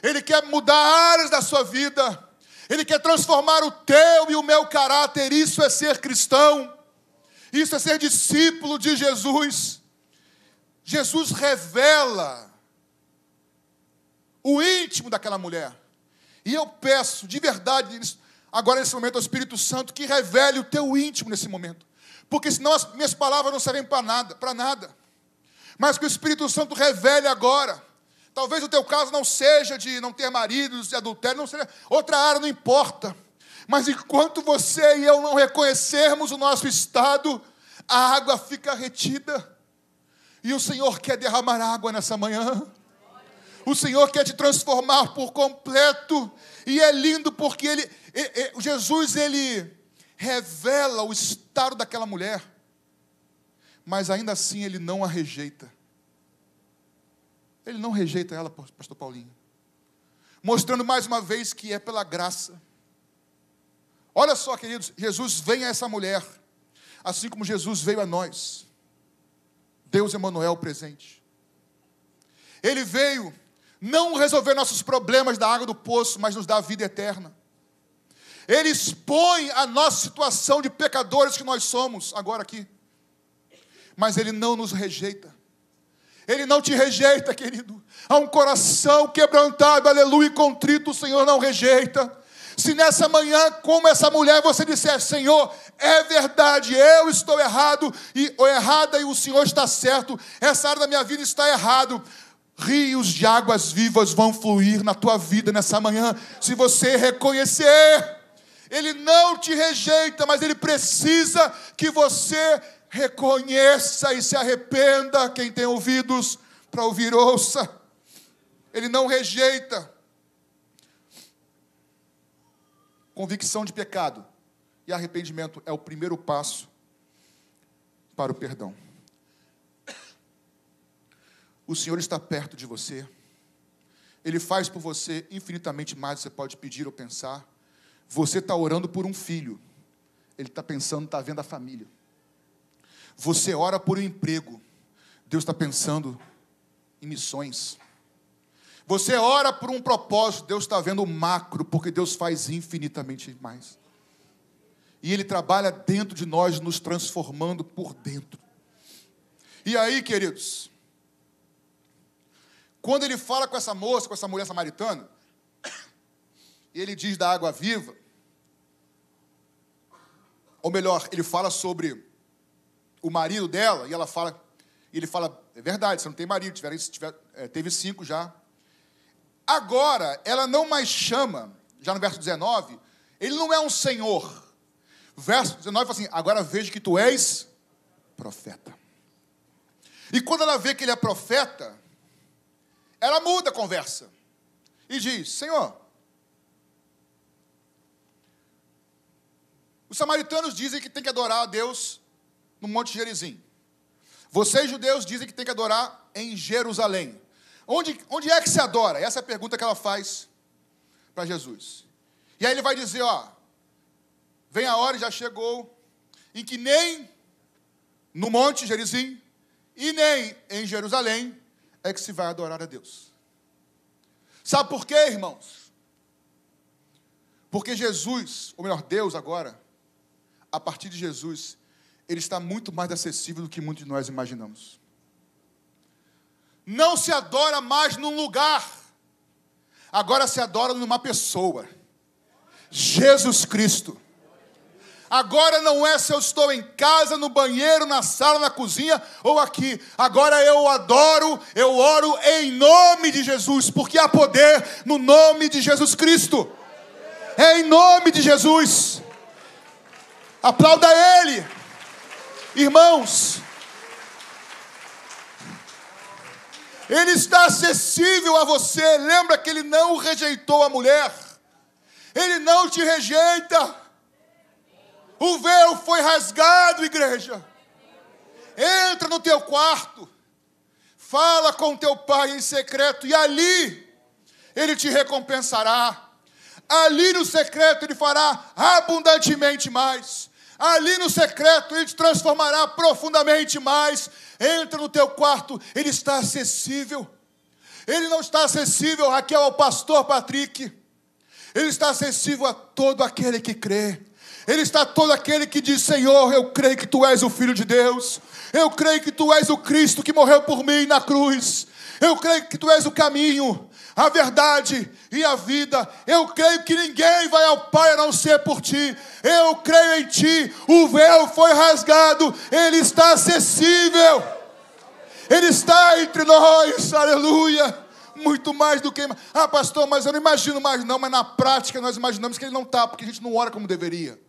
Ele 0.03 0.21
quer 0.21 0.43
mudar 0.47 0.75
áreas 0.75 1.29
da 1.29 1.41
sua 1.41 1.63
vida. 1.63 2.29
Ele 2.69 2.83
quer 2.83 2.99
transformar 2.99 3.63
o 3.63 3.71
teu 3.71 4.31
e 4.31 4.35
o 4.35 4.43
meu 4.43 4.65
caráter. 4.65 5.31
Isso 5.31 5.63
é 5.63 5.69
ser 5.69 5.99
cristão. 5.99 6.80
Isso 7.51 7.75
é 7.75 7.79
ser 7.79 7.97
discípulo 7.97 8.79
de 8.79 8.95
Jesus. 8.95 9.81
Jesus 10.83 11.31
revela 11.31 12.51
o 14.43 14.61
íntimo 14.61 15.09
daquela 15.09 15.37
mulher. 15.37 15.75
E 16.43 16.53
eu 16.53 16.65
peço, 16.65 17.27
de 17.27 17.39
verdade, 17.39 17.99
agora 18.51 18.79
nesse 18.79 18.95
momento, 18.95 19.15
ao 19.15 19.21
Espírito 19.21 19.57
Santo, 19.57 19.93
que 19.93 20.05
revele 20.05 20.59
o 20.59 20.63
teu 20.63 20.97
íntimo 20.97 21.29
nesse 21.29 21.47
momento. 21.47 21.85
Porque 22.29 22.51
senão 22.51 22.73
as 22.73 22.91
minhas 22.93 23.13
palavras 23.13 23.51
não 23.51 23.59
servem 23.59 23.83
para 23.83 24.01
nada, 24.01 24.35
para 24.35 24.53
nada. 24.53 24.95
Mas 25.77 25.97
que 25.97 26.05
o 26.05 26.07
Espírito 26.07 26.47
Santo 26.49 26.73
revele 26.73 27.27
agora. 27.27 27.81
Talvez 28.33 28.63
o 28.63 28.69
teu 28.69 28.83
caso 28.83 29.11
não 29.11 29.23
seja 29.23 29.77
de 29.77 29.99
não 29.99 30.13
ter 30.13 30.29
marido, 30.29 30.81
de 30.81 30.95
adultério, 30.95 31.37
não 31.37 31.47
seja. 31.47 31.67
Outra 31.89 32.17
área 32.17 32.39
não 32.39 32.47
importa. 32.47 33.15
Mas 33.71 33.87
enquanto 33.87 34.41
você 34.41 34.97
e 34.97 35.05
eu 35.05 35.21
não 35.21 35.33
reconhecermos 35.33 36.29
o 36.31 36.37
nosso 36.37 36.67
estado, 36.67 37.41
a 37.87 38.15
água 38.15 38.37
fica 38.37 38.73
retida. 38.73 39.57
E 40.43 40.53
o 40.53 40.59
Senhor 40.59 40.99
quer 40.99 41.15
derramar 41.15 41.55
água 41.55 41.89
nessa 41.89 42.17
manhã. 42.17 42.69
O 43.65 43.73
Senhor 43.73 44.11
quer 44.11 44.25
te 44.25 44.33
transformar 44.33 45.13
por 45.13 45.31
completo. 45.31 46.29
E 46.67 46.81
é 46.81 46.91
lindo 46.91 47.31
porque 47.31 47.65
ele, 47.65 47.89
ele, 48.13 48.59
Jesus 48.59 49.15
ele 49.15 49.73
revela 50.17 51.03
o 51.03 51.13
estado 51.13 51.73
daquela 51.73 52.05
mulher. 52.05 52.43
Mas 53.85 54.09
ainda 54.09 54.33
assim 54.33 54.65
ele 54.65 54.79
não 54.79 55.01
a 55.01 55.07
rejeita. 55.07 55.71
Ele 57.65 57.77
não 57.77 57.91
rejeita 57.91 58.35
ela, 58.35 58.49
pastor 58.49 58.97
Paulinho. 58.97 59.33
Mostrando 60.43 60.83
mais 60.83 61.07
uma 61.07 61.21
vez 61.21 61.53
que 61.53 61.71
é 61.71 61.79
pela 61.79 62.03
graça. 62.03 62.61
Olha 64.13 64.35
só, 64.35 64.57
queridos, 64.57 64.91
Jesus 64.97 65.39
vem 65.39 65.63
a 65.63 65.69
essa 65.69 65.87
mulher, 65.87 66.23
assim 67.03 67.29
como 67.29 67.45
Jesus 67.45 67.81
veio 67.81 68.01
a 68.01 68.05
nós. 68.05 68.67
Deus 69.85 70.13
Emanuel 70.13 70.55
presente. 70.57 71.21
Ele 72.63 72.83
veio 72.83 73.33
não 73.79 74.15
resolver 74.15 74.53
nossos 74.53 74.81
problemas 74.81 75.37
da 75.37 75.47
água 75.47 75.65
do 75.65 75.73
poço, 75.73 76.19
mas 76.19 76.35
nos 76.35 76.47
a 76.47 76.61
vida 76.61 76.83
eterna. 76.83 77.35
Ele 78.47 78.69
expõe 78.69 79.49
a 79.51 79.65
nossa 79.65 79.97
situação 79.97 80.61
de 80.61 80.69
pecadores 80.69 81.37
que 81.37 81.43
nós 81.43 81.63
somos 81.63 82.13
agora 82.15 82.43
aqui. 82.43 82.67
Mas 83.95 84.17
ele 84.17 84.31
não 84.31 84.55
nos 84.55 84.71
rejeita. 84.71 85.33
Ele 86.27 86.45
não 86.45 86.61
te 86.61 86.73
rejeita, 86.73 87.33
querido. 87.33 87.83
Há 88.07 88.17
um 88.17 88.27
coração 88.27 89.07
quebrantado, 89.07 89.89
aleluia, 89.89 90.27
e 90.27 90.31
contrito, 90.31 90.91
o 90.91 90.93
Senhor 90.93 91.25
não 91.25 91.39
rejeita. 91.39 92.20
Se 92.57 92.73
nessa 92.73 93.07
manhã, 93.07 93.51
como 93.63 93.87
essa 93.87 94.09
mulher, 94.09 94.41
você 94.41 94.65
disser, 94.65 94.99
Senhor, 94.99 95.53
é 95.77 96.03
verdade, 96.03 96.73
eu 96.73 97.09
estou 97.09 97.39
errado 97.39 97.93
e 98.13 98.33
ou 98.37 98.47
errada 98.47 98.99
e 98.99 99.03
o 99.03 99.15
Senhor 99.15 99.43
está 99.43 99.65
certo, 99.67 100.19
essa 100.39 100.69
área 100.69 100.81
da 100.81 100.87
minha 100.87 101.03
vida 101.03 101.23
está 101.23 101.49
errado. 101.49 102.01
Rios 102.57 103.07
de 103.07 103.25
águas 103.25 103.71
vivas 103.71 104.13
vão 104.13 104.33
fluir 104.33 104.83
na 104.83 104.93
tua 104.93 105.17
vida 105.17 105.51
nessa 105.51 105.79
manhã, 105.79 106.15
se 106.39 106.53
você 106.53 106.95
reconhecer. 106.95 108.17
Ele 108.69 108.93
não 108.93 109.37
te 109.37 109.53
rejeita, 109.53 110.25
mas 110.25 110.41
ele 110.41 110.55
precisa 110.55 111.51
que 111.75 111.91
você 111.91 112.61
reconheça 112.89 114.13
e 114.13 114.21
se 114.21 114.35
arrependa. 114.35 115.29
Quem 115.29 115.51
tem 115.51 115.65
ouvidos 115.65 116.37
para 116.69 116.85
ouvir, 116.85 117.13
ouça. 117.13 117.69
Ele 118.73 118.87
não 118.87 119.07
rejeita. 119.07 119.91
Convicção 123.21 123.63
de 123.63 123.71
pecado 123.71 124.25
e 124.87 124.91
arrependimento 124.91 125.61
é 125.63 125.71
o 125.71 125.77
primeiro 125.77 126.17
passo 126.17 126.67
para 128.15 128.31
o 128.31 128.35
perdão. 128.35 128.73
O 131.67 131.75
Senhor 131.75 131.99
está 131.99 132.19
perto 132.19 132.57
de 132.57 132.65
você. 132.65 133.07
Ele 134.25 134.39
faz 134.39 134.69
por 134.69 134.79
você 134.79 135.27
infinitamente 135.29 135.95
mais 135.95 136.15
do 136.15 136.17
que 136.17 136.23
você 136.23 136.29
pode 136.31 136.57
pedir 136.57 136.87
ou 136.87 136.91
pensar. 136.91 137.47
Você 138.09 138.39
está 138.39 138.55
orando 138.55 138.89
por 138.89 139.05
um 139.05 139.13
filho. 139.13 139.61
Ele 140.35 140.49
está 140.49 140.63
pensando, 140.63 141.05
está 141.05 141.21
vendo 141.21 141.41
a 141.41 141.43
família. 141.43 141.85
Você 143.15 143.53
ora 143.53 143.79
por 143.79 143.99
um 143.99 144.01
emprego. 144.01 144.59
Deus 145.27 145.43
está 145.43 145.53
pensando 145.53 146.19
em 146.99 147.05
missões. 147.05 147.77
Você 148.91 149.15
ora 149.15 149.53
por 149.53 149.69
um 149.69 149.81
propósito, 149.81 150.47
Deus 150.47 150.65
está 150.65 150.81
vendo 150.81 151.01
o 151.01 151.07
macro, 151.07 151.63
porque 151.63 151.89
Deus 151.89 152.13
faz 152.13 152.49
infinitamente 152.49 153.33
mais. 153.39 153.79
E 155.01 155.13
Ele 155.13 155.23
trabalha 155.23 155.71
dentro 155.71 156.13
de 156.13 156.25
nós, 156.25 156.59
nos 156.59 156.77
transformando 156.77 157.63
por 157.63 157.93
dentro. 157.93 158.37
E 159.65 159.77
aí, 159.77 160.03
queridos, 160.03 160.69
quando 162.81 163.03
ele 163.03 163.17
fala 163.17 163.47
com 163.47 163.55
essa 163.55 163.73
moça, 163.73 164.09
com 164.09 164.13
essa 164.13 164.27
mulher 164.27 164.45
samaritana, 164.45 165.07
ele 166.75 166.93
diz 166.93 167.15
da 167.15 167.31
água 167.31 167.49
viva, 167.49 167.95
ou 170.61 170.69
melhor, 170.69 171.07
ele 171.13 171.23
fala 171.23 171.49
sobre 171.49 172.05
o 173.01 173.09
marido 173.09 173.47
dela, 173.47 173.87
e 173.87 173.93
ela 173.93 174.05
fala, 174.05 174.43
ele 174.91 175.07
fala, 175.07 175.41
é 175.55 175.61
verdade, 175.61 176.01
você 176.01 176.09
não 176.09 176.15
tem 176.15 176.25
marido, 176.25 176.53
tiver, 176.53 176.77
tiver, 176.77 177.15
é, 177.35 177.47
teve 177.47 177.71
cinco 177.71 178.03
já. 178.03 178.35
Agora, 179.51 180.21
ela 180.23 180.47
não 180.47 180.65
mais 180.65 180.87
chama, 180.87 181.53
já 181.81 181.93
no 181.93 181.99
verso 181.99 182.17
19, 182.17 182.79
ele 183.19 183.35
não 183.35 183.51
é 183.51 183.59
um 183.59 183.69
senhor. 183.69 184.41
Verso 185.17 185.57
19 185.57 185.85
fala 185.85 185.99
assim: 185.99 186.09
agora 186.09 186.41
vejo 186.41 186.71
que 186.71 186.79
tu 186.79 186.97
és 186.97 187.49
profeta. 188.15 188.73
E 190.13 190.21
quando 190.21 190.43
ela 190.43 190.57
vê 190.57 190.73
que 190.73 190.85
ele 190.85 190.91
é 190.91 190.95
profeta, 190.95 191.77
ela 193.01 193.19
muda 193.19 193.49
a 193.49 193.53
conversa 193.53 194.09
e 194.87 195.01
diz: 195.01 195.29
Senhor, 195.33 195.75
os 199.89 199.97
samaritanos 199.97 200.55
dizem 200.55 200.79
que 200.79 200.89
tem 200.89 201.03
que 201.03 201.09
adorar 201.09 201.43
a 201.43 201.45
Deus 201.45 201.99
no 202.61 202.69
Monte 202.69 202.93
Gerizim. 202.93 203.43
Vocês, 204.29 204.69
judeus, 204.69 205.05
dizem 205.05 205.27
que 205.27 205.33
tem 205.33 205.43
que 205.43 205.51
adorar 205.51 206.09
em 206.15 206.37
Jerusalém. 206.37 207.21
Onde, 207.67 207.99
onde 208.09 208.29
é 208.29 208.41
que 208.41 208.49
se 208.49 208.59
adora? 208.59 208.99
Essa 208.99 209.19
é 209.19 209.21
a 209.21 209.23
pergunta 209.23 209.57
que 209.57 209.63
ela 209.63 209.75
faz 209.75 210.27
para 211.13 211.25
Jesus. 211.25 211.85
E 212.39 212.45
aí 212.45 212.51
ele 212.51 212.61
vai 212.61 212.75
dizer: 212.75 213.01
Ó, 213.01 213.27
vem 214.49 214.65
a 214.65 214.75
hora, 214.75 214.97
já 214.97 215.11
chegou, 215.11 215.77
em 216.33 216.43
que 216.43 216.57
nem 216.57 217.09
no 218.13 218.29
Monte 218.29 218.65
Gerizim 218.65 219.21
e 219.75 219.93
nem 219.93 220.35
em 220.49 220.65
Jerusalém 220.65 221.39
é 221.83 221.93
que 221.93 222.01
se 222.01 222.11
vai 222.11 222.27
adorar 222.27 222.61
a 222.61 222.65
Deus. 222.65 223.11
Sabe 224.43 224.69
por 224.69 224.85
quê, 224.85 224.95
irmãos? 225.07 225.71
Porque 227.49 227.75
Jesus, 227.75 228.53
ou 228.57 228.63
melhor, 228.63 228.81
Deus 228.81 229.13
agora, 229.13 229.59
a 230.51 230.59
partir 230.59 230.89
de 230.89 230.97
Jesus, 230.97 231.57
ele 232.07 232.19
está 232.19 232.39
muito 232.39 232.71
mais 232.71 232.91
acessível 232.91 233.43
do 233.43 233.49
que 233.49 233.61
muitos 233.61 233.83
de 233.83 233.89
nós 233.89 234.07
imaginamos. 234.07 234.80
Não 236.65 236.95
se 236.95 237.11
adora 237.11 237.59
mais 237.59 237.97
num 237.97 238.15
lugar, 238.15 238.63
agora 239.91 240.27
se 240.27 240.39
adora 240.39 240.73
numa 240.73 240.99
pessoa. 240.99 241.67
Jesus 242.69 243.43
Cristo. 243.43 243.99
Agora 245.09 245.61
não 245.61 245.85
é 245.85 245.99
se 245.99 246.13
eu 246.13 246.19
estou 246.19 246.53
em 246.53 246.63
casa, 246.63 247.17
no 247.17 247.27
banheiro, 247.27 247.85
na 247.85 248.01
sala, 248.01 248.39
na 248.39 248.49
cozinha 248.49 249.01
ou 249.21 249.37
aqui. 249.39 249.77
Agora 249.97 250.41
eu 250.45 250.69
adoro, 250.69 251.37
eu 251.53 251.77
oro 251.77 252.17
em 252.23 252.53
nome 252.53 253.11
de 253.11 253.21
Jesus, 253.21 253.69
porque 253.69 253.99
há 253.99 254.07
poder 254.07 254.65
no 254.85 254.97
nome 254.97 255.49
de 255.49 255.59
Jesus 255.61 255.95
Cristo. 255.95 256.49
É 257.37 257.59
em 257.59 257.63
nome 257.63 258.11
de 258.11 258.21
Jesus. 258.21 259.01
Aplauda 260.41 260.87
Ele. 261.19 261.45
Irmãos, 262.55 263.41
Ele 266.91 267.11
está 267.11 267.45
acessível 267.45 268.35
a 268.35 268.43
você. 268.43 268.97
Lembra 268.97 269.37
que 269.37 269.49
Ele 269.49 269.63
não 269.63 269.95
rejeitou 269.95 270.61
a 270.61 270.67
mulher. 270.67 271.09
Ele 272.13 272.39
não 272.39 272.69
te 272.69 272.83
rejeita. 272.83 273.75
O 275.17 275.37
véu 275.37 275.77
foi 275.77 276.01
rasgado, 276.01 276.83
igreja. 276.83 277.41
Entra 278.91 279.07
no 279.07 279.19
teu 279.19 279.39
quarto, 279.39 280.09
fala 280.97 281.53
com 281.53 281.77
teu 281.77 281.95
pai 281.95 282.31
em 282.31 282.41
secreto, 282.41 283.07
e 283.07 283.13
ali 283.13 283.87
ele 284.55 284.75
te 284.75 284.89
recompensará. 284.89 286.09
Ali 286.67 287.13
no 287.13 287.23
secreto 287.23 287.85
ele 287.85 287.95
fará 287.95 288.51
abundantemente 288.55 289.69
mais. 289.69 290.30
Ali 290.61 290.95
no 290.99 291.09
secreto 291.09 291.75
ele 291.75 291.87
te 291.87 291.95
transformará 291.95 292.67
profundamente 292.67 293.59
mais. 293.59 294.11
Entra 294.39 294.79
no 294.79 294.87
teu 294.87 295.09
quarto, 295.09 295.59
ele 295.73 295.89
está 295.89 296.19
acessível. 296.19 297.07
Ele 297.87 298.07
não 298.09 298.21
está 298.21 298.45
acessível, 298.45 299.09
Raquel, 299.09 299.41
ao 299.41 299.53
pastor 299.53 300.05
Patrick. 300.05 300.71
Ele 301.55 301.67
está 301.67 301.89
acessível 301.89 302.45
a 302.45 302.53
todo 302.53 303.03
aquele 303.03 303.41
que 303.41 303.55
crê. 303.55 304.01
Ele 304.47 304.61
está 304.61 304.85
todo 304.85 305.11
aquele 305.11 305.47
que 305.47 305.61
diz: 305.61 305.81
Senhor, 305.81 306.31
eu 306.31 306.51
creio 306.51 306.77
que 306.77 306.85
tu 306.85 307.03
és 307.03 307.23
o 307.23 307.29
Filho 307.29 307.55
de 307.55 307.65
Deus. 307.65 308.19
Eu 308.53 308.69
creio 308.69 309.01
que 309.01 309.11
tu 309.11 309.33
és 309.33 309.49
o 309.49 309.57
Cristo 309.57 310.03
que 310.03 310.13
morreu 310.13 310.43
por 310.43 310.63
mim 310.63 310.85
na 310.85 311.01
cruz. 311.01 311.65
Eu 311.99 312.15
creio 312.17 312.47
que 312.47 312.57
tu 312.57 312.69
és 312.69 312.85
o 312.85 312.91
caminho, 312.91 313.67
a 313.95 314.09
verdade 314.09 314.89
e 315.11 315.23
a 315.23 315.35
vida. 315.35 315.87
Eu 316.07 316.27
creio 316.29 316.63
que 316.63 316.75
ninguém 316.75 317.29
vai 317.29 317.43
ao 317.45 317.69
Pai 317.69 317.93
a 317.93 317.97
não 317.97 318.11
ser 318.11 318.39
por 318.39 318.61
ti. 318.61 318.97
Eu 319.23 319.55
creio 319.57 320.01
em 320.01 320.07
ti. 320.07 320.53
O 320.67 320.87
véu 320.87 321.27
foi 321.27 321.53
rasgado, 321.53 322.33
ele 322.51 322.77
está 322.77 323.13
acessível. 323.13 324.23
Ele 325.29 325.47
está 325.47 326.01
entre 326.01 326.23
nós. 326.23 326.93
Aleluia 326.93 327.79
muito 328.13 328.53
mais 328.53 328.81
do 328.81 328.91
que. 328.91 329.01
Ah, 329.33 329.47
pastor, 329.47 329.87
mas 329.87 330.05
eu 330.05 330.11
não 330.11 330.19
imagino 330.19 330.61
mais, 330.61 330.83
não. 330.83 330.99
Mas 330.99 331.09
na 331.09 331.23
prática 331.23 331.81
nós 331.81 331.97
imaginamos 331.97 332.37
que 332.37 332.45
ele 332.45 332.53
não 332.53 332.61
está, 332.61 332.87
porque 332.87 333.03
a 333.03 333.07
gente 333.07 333.23
não 333.23 333.35
ora 333.35 333.49
como 333.49 333.65
deveria 333.65 334.19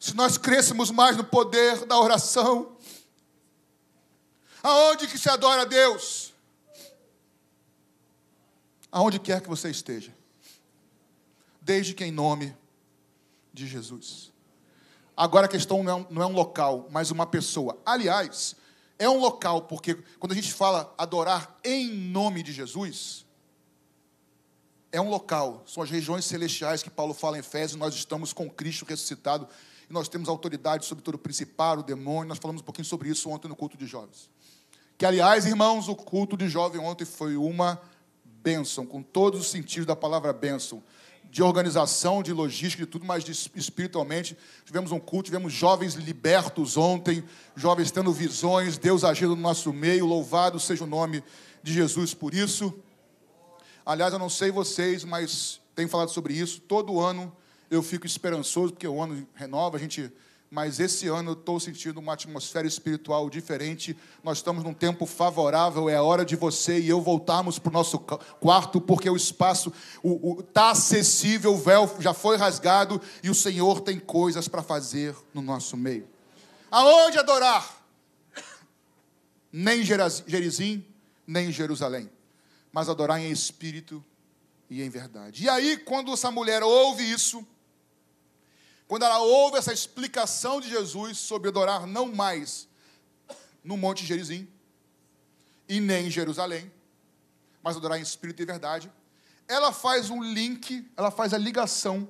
se 0.00 0.16
nós 0.16 0.38
crescemos 0.38 0.90
mais 0.90 1.14
no 1.14 1.22
poder 1.22 1.84
da 1.84 2.00
oração. 2.00 2.74
Aonde 4.62 5.06
que 5.06 5.18
se 5.18 5.28
adora 5.28 5.62
a 5.62 5.64
Deus? 5.66 6.29
Aonde 8.90 9.18
quer 9.18 9.40
que 9.40 9.48
você 9.48 9.70
esteja, 9.70 10.14
desde 11.60 11.94
que 11.94 12.04
em 12.04 12.10
nome 12.10 12.56
de 13.52 13.66
Jesus. 13.66 14.32
Agora 15.16 15.46
a 15.46 15.48
questão 15.48 15.82
não 15.82 15.92
é, 15.92 15.94
um, 15.94 16.06
não 16.10 16.22
é 16.22 16.26
um 16.26 16.32
local, 16.32 16.88
mas 16.90 17.10
uma 17.10 17.26
pessoa. 17.26 17.78
Aliás, 17.84 18.56
é 18.98 19.08
um 19.08 19.18
local, 19.18 19.62
porque 19.62 19.94
quando 20.18 20.32
a 20.32 20.34
gente 20.34 20.52
fala 20.52 20.94
adorar 20.96 21.58
em 21.62 21.90
nome 21.90 22.42
de 22.42 22.52
Jesus, 22.52 23.26
é 24.92 25.00
um 25.00 25.08
local, 25.08 25.62
são 25.66 25.82
as 25.82 25.90
regiões 25.90 26.24
celestiais 26.24 26.82
que 26.82 26.90
Paulo 26.90 27.14
fala 27.14 27.36
em 27.36 27.40
Efésios, 27.40 27.78
nós 27.78 27.94
estamos 27.94 28.32
com 28.32 28.50
Cristo 28.50 28.84
ressuscitado 28.84 29.46
e 29.88 29.92
nós 29.92 30.08
temos 30.08 30.28
autoridade 30.28 30.84
sobre 30.84 31.04
todo 31.04 31.14
o 31.14 31.18
principado, 31.18 31.80
o 31.80 31.84
demônio, 31.84 32.28
nós 32.28 32.38
falamos 32.38 32.62
um 32.62 32.64
pouquinho 32.64 32.84
sobre 32.84 33.08
isso 33.08 33.28
ontem 33.30 33.48
no 33.48 33.56
culto 33.56 33.76
de 33.76 33.86
jovens. 33.86 34.28
Que, 34.98 35.06
aliás, 35.06 35.46
irmãos, 35.46 35.88
o 35.88 35.96
culto 35.96 36.36
de 36.36 36.48
jovem 36.48 36.80
ontem 36.80 37.04
foi 37.04 37.36
uma 37.36 37.80
bênção, 38.42 38.86
com 38.86 39.02
todos 39.02 39.40
os 39.40 39.50
sentidos 39.50 39.86
da 39.86 39.96
palavra 39.96 40.32
bênção, 40.32 40.82
de 41.30 41.42
organização, 41.42 42.22
de 42.22 42.32
logística, 42.32 42.84
de 42.84 42.90
tudo, 42.90 43.04
mas 43.04 43.22
de, 43.22 43.30
espiritualmente. 43.54 44.36
Tivemos 44.64 44.90
um 44.90 44.98
culto, 44.98 45.26
tivemos 45.26 45.52
jovens 45.52 45.94
libertos 45.94 46.76
ontem, 46.76 47.22
jovens 47.54 47.90
tendo 47.90 48.12
visões, 48.12 48.76
Deus 48.76 49.04
agindo 49.04 49.36
no 49.36 49.42
nosso 49.42 49.72
meio, 49.72 50.06
louvado 50.06 50.58
seja 50.58 50.84
o 50.84 50.86
nome 50.88 51.22
de 51.62 51.72
Jesus 51.72 52.14
por 52.14 52.34
isso. 52.34 52.74
Aliás, 53.86 54.12
eu 54.12 54.18
não 54.18 54.28
sei 54.28 54.50
vocês, 54.50 55.04
mas 55.04 55.60
tenho 55.74 55.88
falado 55.88 56.10
sobre 56.10 56.34
isso. 56.34 56.60
Todo 56.60 57.00
ano 57.00 57.32
eu 57.70 57.82
fico 57.82 58.06
esperançoso, 58.06 58.72
porque 58.72 58.86
o 58.86 59.00
ano 59.00 59.26
renova, 59.34 59.76
a 59.76 59.80
gente. 59.80 60.12
Mas 60.50 60.80
esse 60.80 61.06
ano 61.06 61.30
eu 61.30 61.34
estou 61.34 61.60
sentindo 61.60 62.00
uma 62.00 62.14
atmosfera 62.14 62.66
espiritual 62.66 63.30
diferente. 63.30 63.96
Nós 64.22 64.38
estamos 64.38 64.64
num 64.64 64.74
tempo 64.74 65.06
favorável. 65.06 65.88
É 65.88 66.00
hora 66.00 66.24
de 66.24 66.34
você 66.34 66.80
e 66.80 66.88
eu 66.88 67.00
voltarmos 67.00 67.58
para 67.58 67.70
o 67.70 67.72
nosso 67.72 67.98
quarto, 67.98 68.80
porque 68.80 69.08
o 69.08 69.16
espaço 69.16 69.72
está 70.40 70.70
acessível, 70.70 71.54
o 71.54 71.58
véu 71.58 71.96
já 72.00 72.12
foi 72.12 72.36
rasgado 72.36 73.00
e 73.22 73.30
o 73.30 73.34
Senhor 73.34 73.80
tem 73.80 74.00
coisas 74.00 74.48
para 74.48 74.62
fazer 74.62 75.14
no 75.32 75.40
nosso 75.40 75.76
meio. 75.76 76.08
Aonde 76.70 77.18
adorar? 77.18 77.80
Nem 79.52 79.80
em 79.80 79.84
Gerizim, 79.84 80.84
nem 81.26 81.48
em 81.48 81.52
Jerusalém 81.52 82.10
mas 82.72 82.88
adorar 82.88 83.20
em 83.20 83.30
espírito 83.30 84.04
e 84.68 84.82
em 84.82 84.88
verdade. 84.88 85.44
E 85.44 85.48
aí, 85.48 85.76
quando 85.78 86.12
essa 86.12 86.30
mulher 86.30 86.62
ouve 86.62 87.10
isso, 87.10 87.46
quando 88.90 89.04
ela 89.04 89.20
ouve 89.20 89.56
essa 89.56 89.72
explicação 89.72 90.60
de 90.60 90.68
Jesus 90.68 91.16
sobre 91.16 91.48
adorar 91.48 91.86
não 91.86 92.12
mais 92.12 92.66
no 93.62 93.76
Monte 93.76 94.04
Gerizim 94.04 94.48
e 95.68 95.78
nem 95.78 96.08
em 96.08 96.10
Jerusalém, 96.10 96.72
mas 97.62 97.76
adorar 97.76 98.00
em 98.00 98.02
espírito 98.02 98.42
e 98.42 98.44
verdade, 98.44 98.90
ela 99.46 99.72
faz 99.72 100.10
um 100.10 100.20
link, 100.20 100.90
ela 100.96 101.12
faz 101.12 101.32
a 101.32 101.38
ligação. 101.38 102.08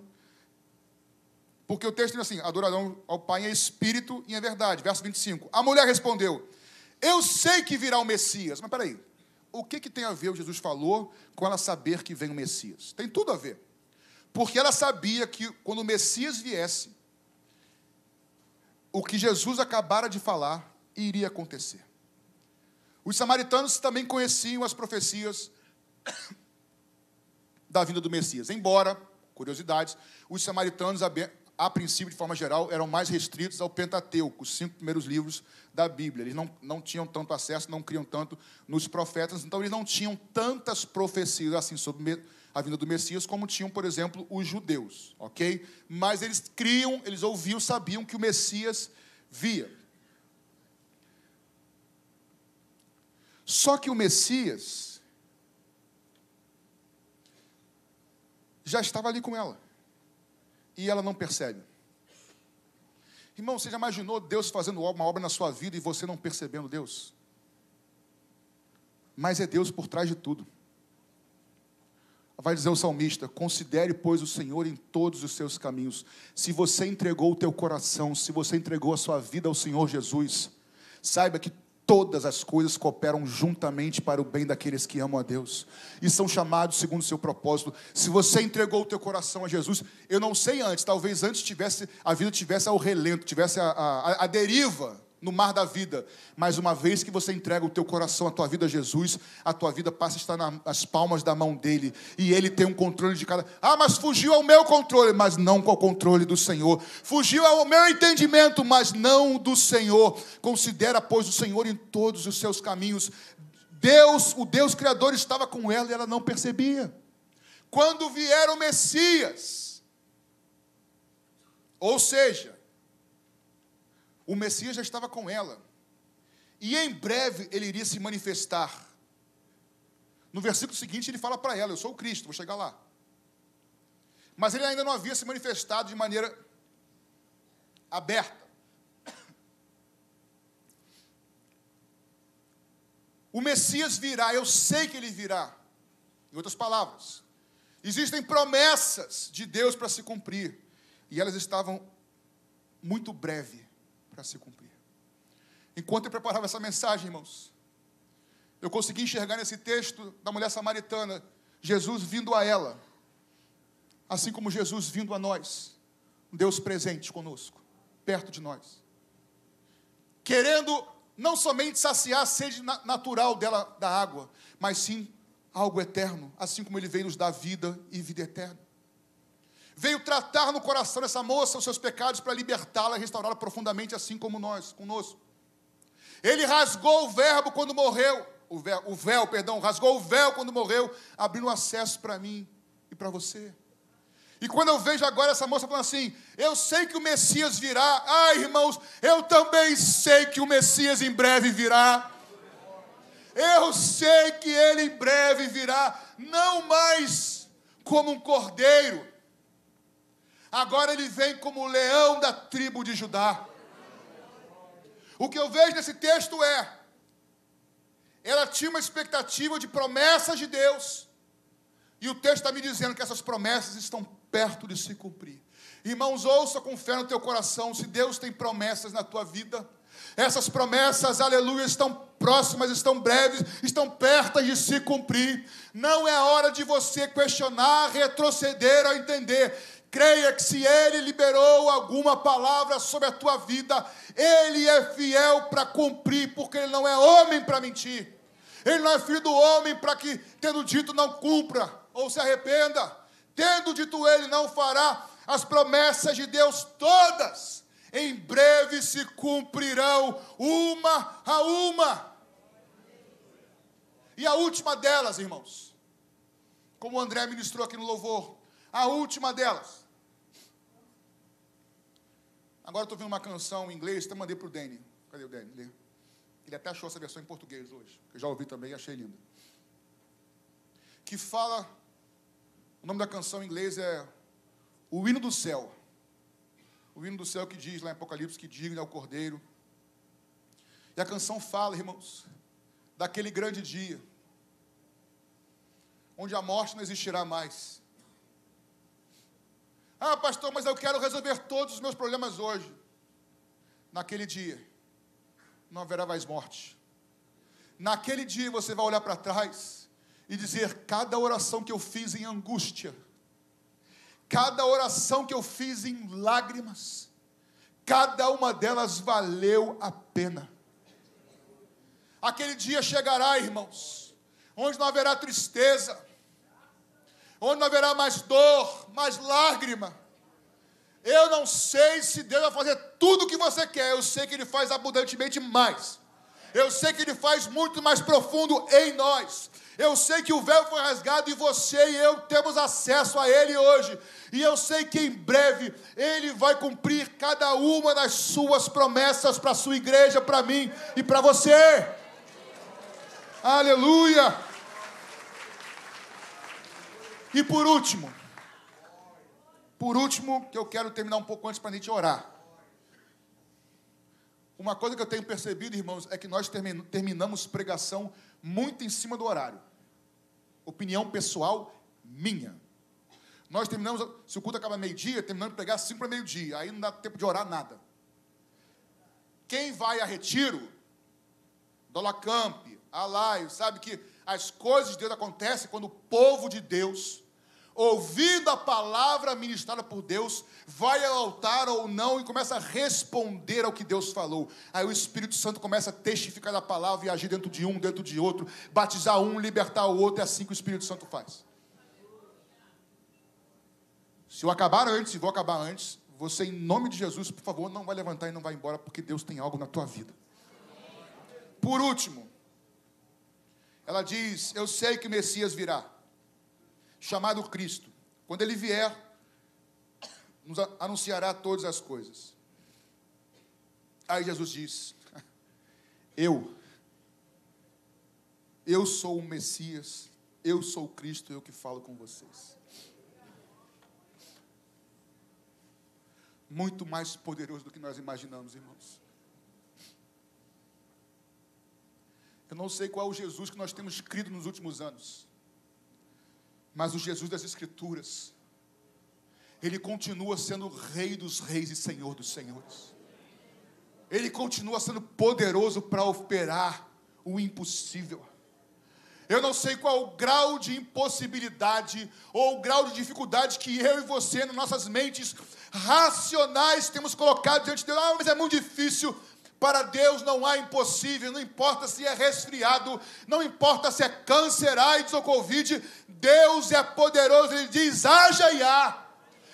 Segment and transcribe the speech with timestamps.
[1.66, 4.83] Porque o texto diz assim: adorarão ao Pai em espírito e em verdade.
[4.83, 5.51] Verso 25.
[5.53, 6.49] A mulher respondeu:
[6.99, 8.59] Eu sei que virá o Messias.
[8.59, 8.99] Mas peraí,
[9.53, 12.35] o que, que tem a ver o Jesus falou com ela saber que vem o
[12.35, 12.95] Messias?
[12.95, 13.69] Tem tudo a ver.
[14.33, 16.90] Porque ela sabia que quando o Messias viesse,
[18.93, 21.85] o que Jesus acabara de falar iria acontecer.
[23.05, 25.51] Os samaritanos também conheciam as profecias
[27.69, 28.51] da vinda do Messias.
[28.51, 29.01] Embora,
[29.35, 29.97] curiosidades,
[30.29, 31.03] os samaritanos
[31.57, 35.43] a princípio, de forma geral, eram mais restritos ao Pentateuco, os cinco primeiros livros
[35.75, 36.23] da Bíblia.
[36.23, 40.16] Eles não, não tinham tanto acesso, não criam tanto nos profetas, então eles não tinham
[40.33, 42.03] tantas profecias assim sobre
[42.55, 45.67] a vinda do Messias como tinham, por exemplo, os judeus, ok?
[45.89, 48.91] Mas eles criam, eles ouviam, sabiam que o Messias
[49.31, 49.71] via.
[53.45, 55.01] Só que o Messias
[58.65, 59.61] já estava ali com ela
[60.77, 61.61] e ela não percebe.
[63.37, 66.69] Irmão, você já imaginou Deus fazendo uma obra na sua vida e você não percebendo
[66.69, 67.15] Deus?
[69.17, 70.47] Mas é Deus por trás de tudo.
[72.42, 76.05] Vai dizer o salmista: considere, pois, o Senhor em todos os seus caminhos.
[76.35, 80.50] Se você entregou o teu coração, se você entregou a sua vida ao Senhor Jesus,
[81.03, 81.53] saiba que
[81.87, 85.66] todas as coisas cooperam juntamente para o bem daqueles que amam a Deus
[86.00, 87.74] e são chamados segundo o seu propósito.
[87.92, 91.88] Se você entregou o teu coração a Jesus, eu não sei antes, talvez antes tivesse
[92.05, 96.06] a vida tivesse ao relento, tivesse a, a, a deriva no mar da vida.
[96.37, 99.52] Mas uma vez que você entrega o teu coração, a tua vida a Jesus, a
[99.52, 101.92] tua vida passa a estar nas palmas da mão dele.
[102.16, 103.44] E ele tem um controle de cada.
[103.61, 106.80] Ah, mas fugiu ao meu controle, mas não com o controle do Senhor.
[107.02, 110.20] Fugiu ao meu entendimento, mas não do Senhor.
[110.40, 113.11] Considera, pois, o Senhor em todos os seus caminhos.
[113.72, 116.94] Deus, o Deus Criador, estava com ela e ela não percebia.
[117.70, 119.83] Quando vier o Messias,
[121.78, 122.60] ou seja,
[124.31, 125.61] o Messias já estava com ela.
[126.61, 128.88] E em breve ele iria se manifestar.
[130.33, 132.81] No versículo seguinte ele fala para ela: Eu sou o Cristo, vou chegar lá.
[134.37, 136.33] Mas ele ainda não havia se manifestado de maneira
[137.90, 138.38] aberta.
[143.33, 145.57] O Messias virá, eu sei que ele virá.
[146.33, 147.23] Em outras palavras,
[147.83, 150.57] existem promessas de Deus para se cumprir,
[151.11, 151.85] e elas estavam
[152.81, 153.69] muito breve
[154.11, 154.70] para se cumprir.
[155.77, 157.53] Enquanto eu preparava essa mensagem, irmãos,
[158.61, 161.23] eu consegui enxergar nesse texto da mulher samaritana
[161.61, 162.81] Jesus vindo a ela,
[164.09, 165.77] assim como Jesus vindo a nós,
[166.33, 167.61] Deus presente conosco,
[168.05, 168.83] perto de nós,
[170.23, 175.09] querendo não somente saciar a sede natural dela da água, mas sim
[175.53, 178.69] algo eterno, assim como ele veio nos dar vida e vida eterna
[179.81, 184.19] veio tratar no coração dessa moça os seus pecados para libertá-la e restaurá-la profundamente, assim
[184.19, 185.19] como nós, conosco.
[186.23, 190.53] Ele rasgou o verbo quando morreu, o véu, o véu, perdão, rasgou o véu quando
[190.53, 192.47] morreu, abrindo acesso para mim
[192.90, 193.55] e para você.
[194.38, 198.05] E quando eu vejo agora essa moça falando assim, eu sei que o Messias virá.
[198.07, 202.11] Ai, irmãos, eu também sei que o Messias em breve virá.
[203.35, 205.99] Eu sei que ele em breve virá.
[206.19, 207.49] não mais
[207.83, 209.10] como um cordeiro,
[210.51, 213.47] agora ele vem como leão da tribo de Judá.
[215.19, 216.73] O que eu vejo nesse texto é,
[218.25, 221.09] ela tinha uma expectativa de promessas de Deus,
[222.01, 225.41] e o texto está me dizendo que essas promessas estão perto de se cumprir.
[225.85, 229.69] Irmãos, ouça com fé no teu coração, se Deus tem promessas na tua vida,
[230.17, 235.49] essas promessas, aleluia, estão próximas, estão breves, estão perto de se cumprir.
[235.73, 239.55] Não é hora de você questionar, retroceder ou entender.
[239.90, 245.66] Creia que se Ele liberou alguma palavra sobre a tua vida, Ele é fiel para
[245.66, 248.16] cumprir, porque Ele não é homem para mentir.
[248.64, 252.96] Ele não é filho do homem para que, tendo dito, não cumpra ou se arrependa.
[253.35, 257.61] Tendo dito Ele, não fará as promessas de Deus todas
[257.92, 262.16] em breve se cumprirão uma a uma.
[264.16, 265.74] E a última delas, irmãos,
[266.79, 268.37] como o André ministrou aqui no louvor,
[268.72, 269.80] a última delas.
[272.70, 274.80] Agora estou vendo uma canção em inglês, até mandei para o Danny.
[275.11, 275.50] Cadê o Danny?
[276.46, 278.00] Ele até achou essa versão em português hoje.
[278.14, 279.18] Eu já ouvi também e achei linda.
[281.04, 281.68] Que fala,
[282.80, 284.06] o nome da canção em inglês é
[284.88, 285.74] O Hino do Céu
[287.00, 289.40] o hino do céu que diz lá em Apocalipse que digno é o Cordeiro.
[290.94, 292.26] E a canção fala, irmãos,
[292.94, 293.98] daquele grande dia,
[296.14, 297.80] onde a morte não existirá mais.
[300.01, 302.75] Ah, pastor, mas eu quero resolver todos os meus problemas hoje.
[303.93, 304.59] Naquele dia,
[305.71, 306.81] não haverá mais morte.
[307.79, 309.89] Naquele dia você vai olhar para trás
[310.29, 312.95] e dizer: cada oração que eu fiz em angústia,
[314.31, 317.11] Cada oração que eu fiz em lágrimas,
[317.85, 320.49] cada uma delas valeu a pena.
[322.23, 324.15] Aquele dia chegará, irmãos,
[324.57, 325.99] onde não haverá tristeza,
[327.40, 329.94] onde não haverá mais dor, mais lágrima.
[331.03, 334.35] Eu não sei se Deus vai fazer tudo o que você quer, eu sei que
[334.35, 335.98] Ele faz abundantemente mais.
[336.53, 339.50] Eu sei que Ele faz muito mais profundo em nós.
[339.79, 343.57] Eu sei que o véu foi rasgado e você e eu temos acesso a Ele
[343.57, 343.98] hoje.
[344.31, 349.53] E eu sei que em breve Ele vai cumprir cada uma das suas promessas para
[349.53, 351.87] a sua igreja, para mim e para você.
[353.42, 354.50] Aleluia!
[357.33, 358.12] E por último,
[359.79, 362.29] por último, que eu quero terminar um pouco antes para a gente orar.
[364.59, 366.51] Uma coisa que eu tenho percebido, irmãos, é que nós
[366.90, 368.12] terminamos pregação
[368.43, 369.59] muito em cima do horário.
[370.66, 372.61] Opinião pessoal minha.
[373.49, 376.59] Nós terminamos, se o culto acaba meio-dia, terminamos de pregar cinco para meio-dia.
[376.59, 377.81] Aí não dá tempo de orar nada.
[379.49, 380.69] Quem vai a retiro,
[381.88, 383.99] Dolacamp, Alaio, sabe que
[384.31, 387.21] as coisas de Deus acontecem quando o povo de Deus
[387.75, 393.64] ouvindo a palavra ministrada por Deus, vai ao altar ou não e começa a responder
[393.64, 394.49] ao que Deus falou.
[394.73, 398.05] Aí o Espírito Santo começa a testificar da palavra e agir dentro de um, dentro
[398.05, 401.45] de outro, batizar um, libertar o outro, é assim que o Espírito Santo faz.
[404.29, 407.71] Se eu acabar antes, e vou acabar antes, você, em nome de Jesus, por favor,
[407.71, 410.12] não vai levantar e não vai embora, porque Deus tem algo na tua vida.
[411.61, 412.30] Por último,
[413.90, 415.85] ela diz: Eu sei que o Messias virá
[417.00, 417.90] chamado Cristo.
[418.24, 418.96] Quando ele vier,
[420.44, 422.33] nos anunciará todas as coisas.
[424.07, 424.94] Aí Jesus diz:
[426.16, 426.55] Eu,
[428.64, 430.09] eu sou o Messias,
[430.44, 432.57] eu sou o Cristo, eu que falo com vocês.
[436.48, 439.00] Muito mais poderoso do que nós imaginamos, irmãos.
[442.51, 445.27] Eu não sei qual é o Jesus que nós temos crido nos últimos anos.
[446.75, 448.35] Mas o Jesus das Escrituras,
[449.63, 452.95] ele continua sendo Rei dos Reis e Senhor dos Senhores.
[454.11, 456.89] Ele continua sendo poderoso para operar
[457.25, 458.27] o impossível.
[459.29, 464.01] Eu não sei qual o grau de impossibilidade ou o grau de dificuldade que eu
[464.01, 465.37] e você, nas nossas mentes
[465.71, 467.98] racionais, temos colocado diante de Deus.
[467.98, 469.17] Ah, mas é muito difícil.
[469.61, 472.98] Para Deus não há impossível, não importa se é resfriado,
[473.29, 478.63] não importa se é câncer, AIDS ou Covid, Deus é poderoso, Ele diz: haja e
[478.63, 478.96] há.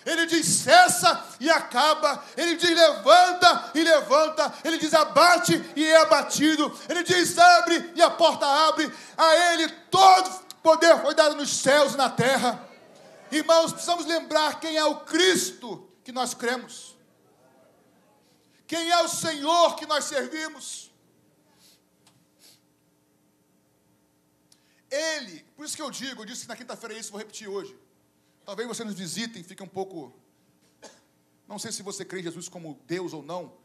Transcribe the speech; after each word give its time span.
Ele 0.07 0.25
diz 0.27 0.47
cessa 0.47 1.25
e 1.41 1.51
acaba. 1.51 2.23
Ele 2.37 2.55
diz 2.55 2.71
levanta 2.71 3.73
e 3.75 3.83
levanta. 3.83 4.55
Ele 4.63 4.79
diz 4.79 4.95
abate 4.95 5.61
e 5.75 5.85
é 5.85 6.01
abatido. 6.01 6.73
Ele 6.89 7.03
diz 7.03 7.37
abre 7.37 7.93
e 7.97 8.01
a 8.01 8.09
porta 8.09 8.47
abre. 8.47 8.89
A 9.19 9.53
Ele 9.53 9.69
todo 9.91 10.31
poder 10.63 11.03
foi 11.03 11.13
dado 11.13 11.35
nos 11.35 11.51
céus 11.59 11.95
e 11.95 11.97
na 11.97 12.09
terra. 12.09 12.65
Irmãos, 13.33 13.73
precisamos 13.73 14.07
lembrar 14.07 14.61
quem 14.61 14.77
é 14.77 14.85
o 14.85 15.01
Cristo 15.01 15.91
que 16.05 16.13
nós 16.13 16.35
cremos. 16.35 16.96
Quem 18.67 18.91
é 18.91 19.03
o 19.03 19.09
Senhor 19.09 19.77
que 19.77 19.87
nós 19.87 20.05
servimos? 20.05 20.91
Ele, 24.91 25.45
por 25.57 25.65
isso 25.65 25.77
que 25.77 25.83
eu 25.83 25.91
digo, 25.91 26.23
eu 26.23 26.27
disse 26.27 26.49
na 26.49 26.57
quinta-feira 26.57 26.97
isso, 26.99 27.11
vou 27.11 27.19
repetir 27.19 27.49
hoje. 27.49 27.77
Talvez 28.45 28.67
você 28.69 28.85
nos 28.85 28.95
visitem, 28.95 29.43
fique 29.43 29.63
um 29.63 29.69
pouco. 29.69 30.15
Não 31.47 31.59
sei 31.59 31.71
se 31.71 31.83
você 31.83 32.05
crê 32.05 32.21
em 32.21 32.23
Jesus 32.23 32.49
como 32.49 32.81
Deus 32.87 33.13
ou 33.13 33.23
não, 33.23 33.57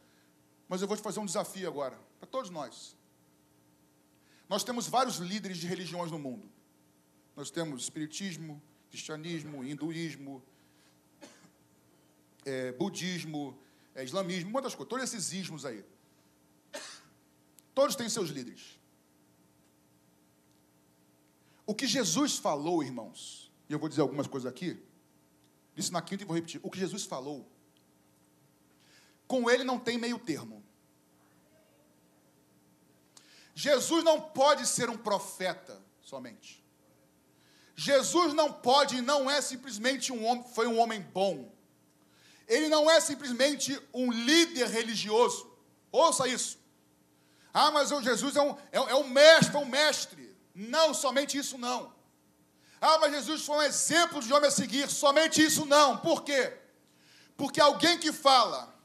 mas 0.68 0.82
eu 0.82 0.88
vou 0.88 0.98
te 0.98 1.04
fazer 1.04 1.20
um 1.20 1.26
desafio 1.26 1.68
agora, 1.68 1.98
para 2.20 2.28
todos 2.28 2.50
nós. 2.50 2.96
Nós 4.48 4.64
temos 4.64 4.88
vários 4.88 5.18
líderes 5.18 5.58
de 5.58 5.68
religiões 5.68 6.12
no 6.12 6.20
mundo. 6.20 6.50
Nós 7.36 7.50
temos 7.50 7.84
espiritismo, 7.84 8.62
cristianismo, 8.90 9.64
hinduísmo, 9.64 10.44
é, 12.46 12.72
budismo, 12.74 13.58
é, 13.96 14.04
islamismo, 14.04 14.52
muitas 14.52 14.74
coisas, 14.74 14.90
todos 14.90 15.04
esses 15.06 15.34
ismos 15.34 15.66
aí. 15.66 15.84
Todos 17.74 17.96
têm 17.96 18.10
seus 18.10 18.30
líderes. 18.30 18.80
O 21.66 21.74
que 21.74 21.88
Jesus 21.88 22.38
falou, 22.38 22.84
irmãos, 22.84 23.52
e 23.70 23.74
eu 23.74 23.80
vou 23.80 23.88
dizer 23.88 24.02
algumas 24.02 24.28
coisas 24.28 24.50
aqui, 24.50 24.82
disse 25.74 25.92
na 25.92 26.02
quinta 26.02 26.24
e 26.24 26.26
vou 26.26 26.36
repetir. 26.36 26.60
O 26.64 26.70
que 26.70 26.80
Jesus 26.80 27.04
falou, 27.06 27.50
com 29.28 29.50
ele 29.50 29.64
não 29.64 29.80
tem 29.80 29.98
meio 29.98 30.20
termo. 30.20 30.64
Jesus 33.56 34.04
não 34.04 34.20
pode 34.20 34.68
ser 34.68 34.90
um 34.90 34.98
profeta 34.98 35.82
somente. 36.02 36.62
Jesus 37.76 38.34
não 38.34 38.52
pode 38.52 38.98
e 38.98 39.02
não 39.02 39.30
é 39.30 39.42
simplesmente 39.42 40.12
um 40.12 40.26
homem, 40.26 40.44
foi 40.54 40.68
um 40.68 40.78
homem 40.78 41.02
bom. 41.02 41.52
Ele 42.52 42.68
não 42.68 42.92
é 42.92 43.00
simplesmente 43.00 43.82
um 43.94 44.12
líder 44.12 44.68
religioso. 44.68 45.50
Ouça 45.90 46.28
isso. 46.28 46.60
Ah, 47.54 47.72
mas 47.72 47.94
o 47.94 48.02
Jesus 48.02 48.36
é 48.36 48.42
um, 48.42 48.52
é, 48.74 48.78
é 48.78 48.96
um 48.96 49.08
mestre, 49.08 49.56
é 49.56 49.60
um 49.60 49.66
mestre. 49.66 50.38
Não, 50.54 50.94
somente 50.94 51.38
isso 51.38 51.58
não. 51.58 51.94
Ah, 52.82 52.98
mas 53.00 53.14
Jesus 53.14 53.46
foi 53.46 53.56
um 53.56 53.62
exemplo 53.62 54.22
de 54.22 54.34
homem 54.34 54.50
a 54.50 54.52
seguir. 54.52 54.90
Somente 54.90 55.42
isso 55.42 55.66
não. 55.66 55.96
Por 56.00 56.24
quê? 56.24 56.58
Porque 57.38 57.62
alguém 57.62 57.98
que 57.98 58.12
fala, 58.12 58.76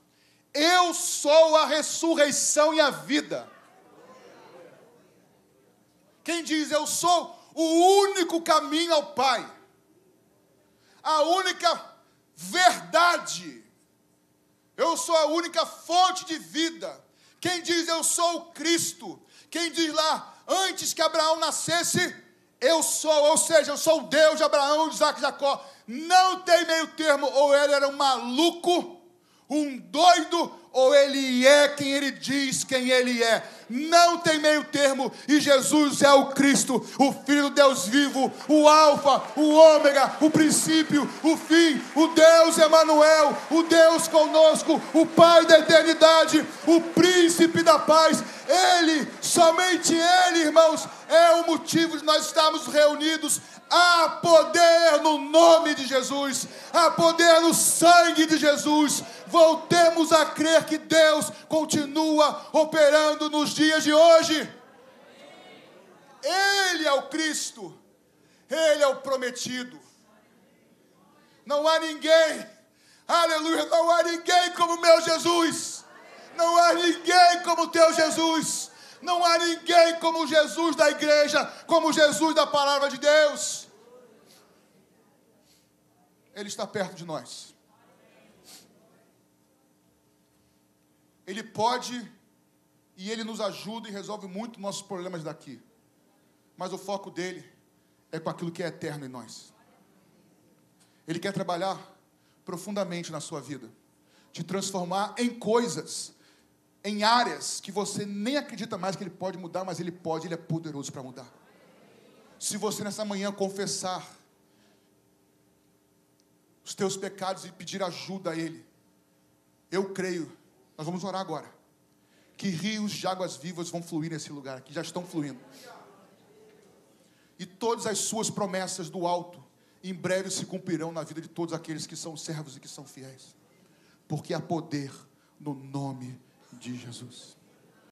eu 0.54 0.94
sou 0.94 1.56
a 1.56 1.66
ressurreição 1.66 2.72
e 2.72 2.80
a 2.80 2.90
vida. 2.90 3.50
Quem 6.22 6.44
diz 6.44 6.70
eu 6.70 6.86
sou 6.86 7.36
o 7.52 7.64
único 8.02 8.40
caminho 8.42 8.94
ao 8.94 9.06
Pai, 9.06 9.44
a 11.02 11.22
única 11.22 11.95
verdade, 12.37 13.64
eu 14.76 14.97
sou 14.97 15.16
a 15.16 15.26
única 15.26 15.64
fonte 15.64 16.26
de 16.26 16.39
vida. 16.39 17.03
Quem 17.41 17.62
diz 17.62 17.89
eu 17.89 18.05
sou 18.05 18.37
o 18.37 18.45
Cristo, 18.53 19.20
quem 19.51 19.72
diz 19.72 19.93
lá, 19.93 20.37
antes 20.47 20.93
que 20.93 21.01
Abraão 21.01 21.41
nascesse, 21.41 22.14
eu 22.61 22.82
sou, 22.82 23.12
ou 23.30 23.37
seja, 23.39 23.72
eu 23.72 23.78
sou 23.78 24.01
o 24.01 24.07
Deus 24.07 24.37
de 24.37 24.43
Abraão, 24.43 24.89
de 24.89 24.95
Isaac 24.95 25.18
e 25.18 25.22
Jacó. 25.22 25.64
Não 25.87 26.41
tem 26.41 26.66
meio 26.66 26.89
termo, 26.89 27.26
ou 27.26 27.55
ele 27.55 27.72
era 27.72 27.89
um 27.89 27.97
maluco, 27.97 29.01
um 29.49 29.78
doido, 29.78 30.53
ou 30.72 30.95
ele 30.95 31.47
é 31.47 31.68
quem 31.68 31.93
ele 31.93 32.11
diz 32.11 32.64
quem 32.64 32.91
ele 32.91 33.22
é. 33.22 33.49
Não 33.68 34.18
tem 34.18 34.38
meio 34.38 34.62
termo, 34.64 35.12
e 35.26 35.40
Jesus 35.40 36.00
é 36.00 36.12
o 36.12 36.26
Cristo, 36.26 36.84
o 36.98 37.12
Filho 37.12 37.44
do 37.44 37.50
Deus 37.50 37.88
vivo, 37.88 38.32
o 38.48 38.68
Alfa, 38.68 39.22
o 39.34 39.54
Ômega, 39.54 40.16
o 40.20 40.30
princípio, 40.30 41.08
o 41.22 41.36
fim, 41.36 41.82
o 41.96 42.06
Deus 42.08 42.58
Emanuel, 42.58 43.36
o 43.50 43.64
Deus 43.64 44.06
conosco, 44.06 44.80
o 44.94 45.04
Pai 45.04 45.46
da 45.46 45.58
eternidade, 45.58 46.46
o 46.66 46.80
príncipe 46.80 47.62
da 47.62 47.78
paz. 47.78 48.22
Ele, 48.48 49.08
somente 49.20 49.94
Ele, 49.94 50.44
irmãos, 50.44 50.88
é 51.08 51.32
o 51.32 51.46
motivo 51.46 51.98
de 51.98 52.04
nós 52.04 52.26
estarmos 52.26 52.66
reunidos. 52.66 53.40
Há 53.68 54.20
poder 54.22 55.02
no 55.02 55.18
nome 55.18 55.74
de 55.74 55.88
Jesus, 55.88 56.46
há 56.72 56.88
poder 56.92 57.40
no 57.40 57.52
sangue 57.52 58.24
de 58.24 58.38
Jesus. 58.38 59.02
Voltemos 59.26 60.12
a 60.12 60.24
crer 60.26 60.64
que 60.64 60.78
Deus 60.78 61.32
continua 61.48 62.46
operando 62.52 63.28
nos 63.28 63.52
dias 63.57 63.82
de 63.82 63.92
hoje. 63.92 64.36
Ele 66.22 66.86
é 66.86 66.92
o 66.92 67.09
Cristo, 67.09 67.76
Ele 68.50 68.82
é 68.82 68.86
o 68.86 68.96
prometido. 68.96 69.78
Não 71.44 71.66
há 71.66 71.78
ninguém, 71.78 72.46
aleluia, 73.07 73.64
não 73.66 73.90
há 73.90 74.02
ninguém 74.02 74.52
como 74.54 74.80
meu 74.80 75.00
Jesus. 75.00 75.84
Não 76.36 76.57
há 76.59 76.74
ninguém 76.74 77.42
como 77.44 77.68
teu 77.68 77.92
Jesus. 77.94 78.70
Não 79.00 79.24
há 79.24 79.38
ninguém 79.38 79.98
como 80.00 80.26
Jesus 80.26 80.74
da 80.76 80.90
igreja, 80.90 81.44
como 81.66 81.92
Jesus 81.92 82.34
da 82.34 82.46
palavra 82.46 82.90
de 82.90 82.98
Deus. 82.98 83.68
Ele 86.34 86.48
está 86.48 86.66
perto 86.66 86.94
de 86.94 87.04
nós. 87.04 87.54
Ele 91.26 91.42
pode 91.42 92.15
e 92.97 93.11
ele 93.11 93.24
nos 93.24 93.40
ajuda 93.40 93.88
e 93.88 93.92
resolve 93.92 94.26
muito 94.26 94.61
nossos 94.61 94.82
problemas 94.82 95.22
daqui. 95.22 95.61
Mas 96.57 96.72
o 96.72 96.78
foco 96.78 97.11
dele 97.11 97.44
é 98.11 98.18
com 98.18 98.30
aquilo 98.30 98.51
que 98.51 98.62
é 98.62 98.68
eterno 98.68 99.05
em 99.05 99.09
nós. 99.09 99.53
Ele 101.07 101.18
quer 101.18 101.32
trabalhar 101.32 101.78
profundamente 102.44 103.12
na 103.12 103.20
sua 103.20 103.40
vida, 103.40 103.70
te 104.32 104.42
transformar 104.42 105.14
em 105.18 105.38
coisas 105.38 106.14
em 106.82 107.03
áreas 107.03 107.61
que 107.61 107.72
você 107.72 108.07
nem 108.07 108.36
acredita 108.36 108.78
mais 108.78 108.94
que 108.94 109.03
Ele 109.03 109.11
pode 109.11 109.36
mudar, 109.36 109.64
mas 109.64 109.80
Ele 109.80 109.90
pode, 109.90 110.28
Ele 110.28 110.34
é 110.34 110.38
poderoso 110.38 110.92
para 110.92 111.03
mudar. 111.03 111.26
Se 112.38 112.57
você 112.57 112.84
nessa 112.84 113.05
manhã 113.05 113.32
confessar 113.32 114.09
os 116.64 116.74
teus 116.74 116.97
pecados 116.97 117.44
e 117.44 117.51
pedir 117.51 117.82
ajuda 117.82 118.30
a 118.30 118.36
Ele, 118.36 118.64
eu 119.68 119.92
creio, 119.92 120.30
nós 120.78 120.86
vamos 120.86 121.03
orar 121.03 121.20
agora, 121.20 121.53
que 122.37 122.49
rios 122.49 122.93
de 122.93 123.07
águas 123.07 123.37
vivas 123.37 123.70
vão 123.70 123.82
fluir 123.82 124.11
nesse 124.11 124.30
lugar 124.30 124.59
aqui, 124.59 124.72
já 124.72 124.82
estão 124.82 125.05
fluindo. 125.05 125.41
E 127.39 127.47
todas 127.47 127.87
as 127.87 127.99
suas 127.99 128.30
promessas 128.30 128.91
do 128.91 129.07
alto, 129.07 129.43
em 129.82 129.95
breve 129.95 130.30
se 130.30 130.45
cumprirão 130.45 130.93
na 130.93 131.03
vida 131.03 131.20
de 131.20 131.28
todos 131.28 131.55
aqueles 131.55 131.87
que 131.87 131.97
são 131.97 132.16
servos 132.16 132.57
e 132.57 132.61
que 132.61 132.68
são 132.68 132.84
fiéis, 132.84 133.34
porque 134.09 134.34
há 134.34 134.41
poder 134.41 134.93
no 135.39 135.55
nome 135.55 136.20
de 136.53 136.76
Jesus. 136.76 137.36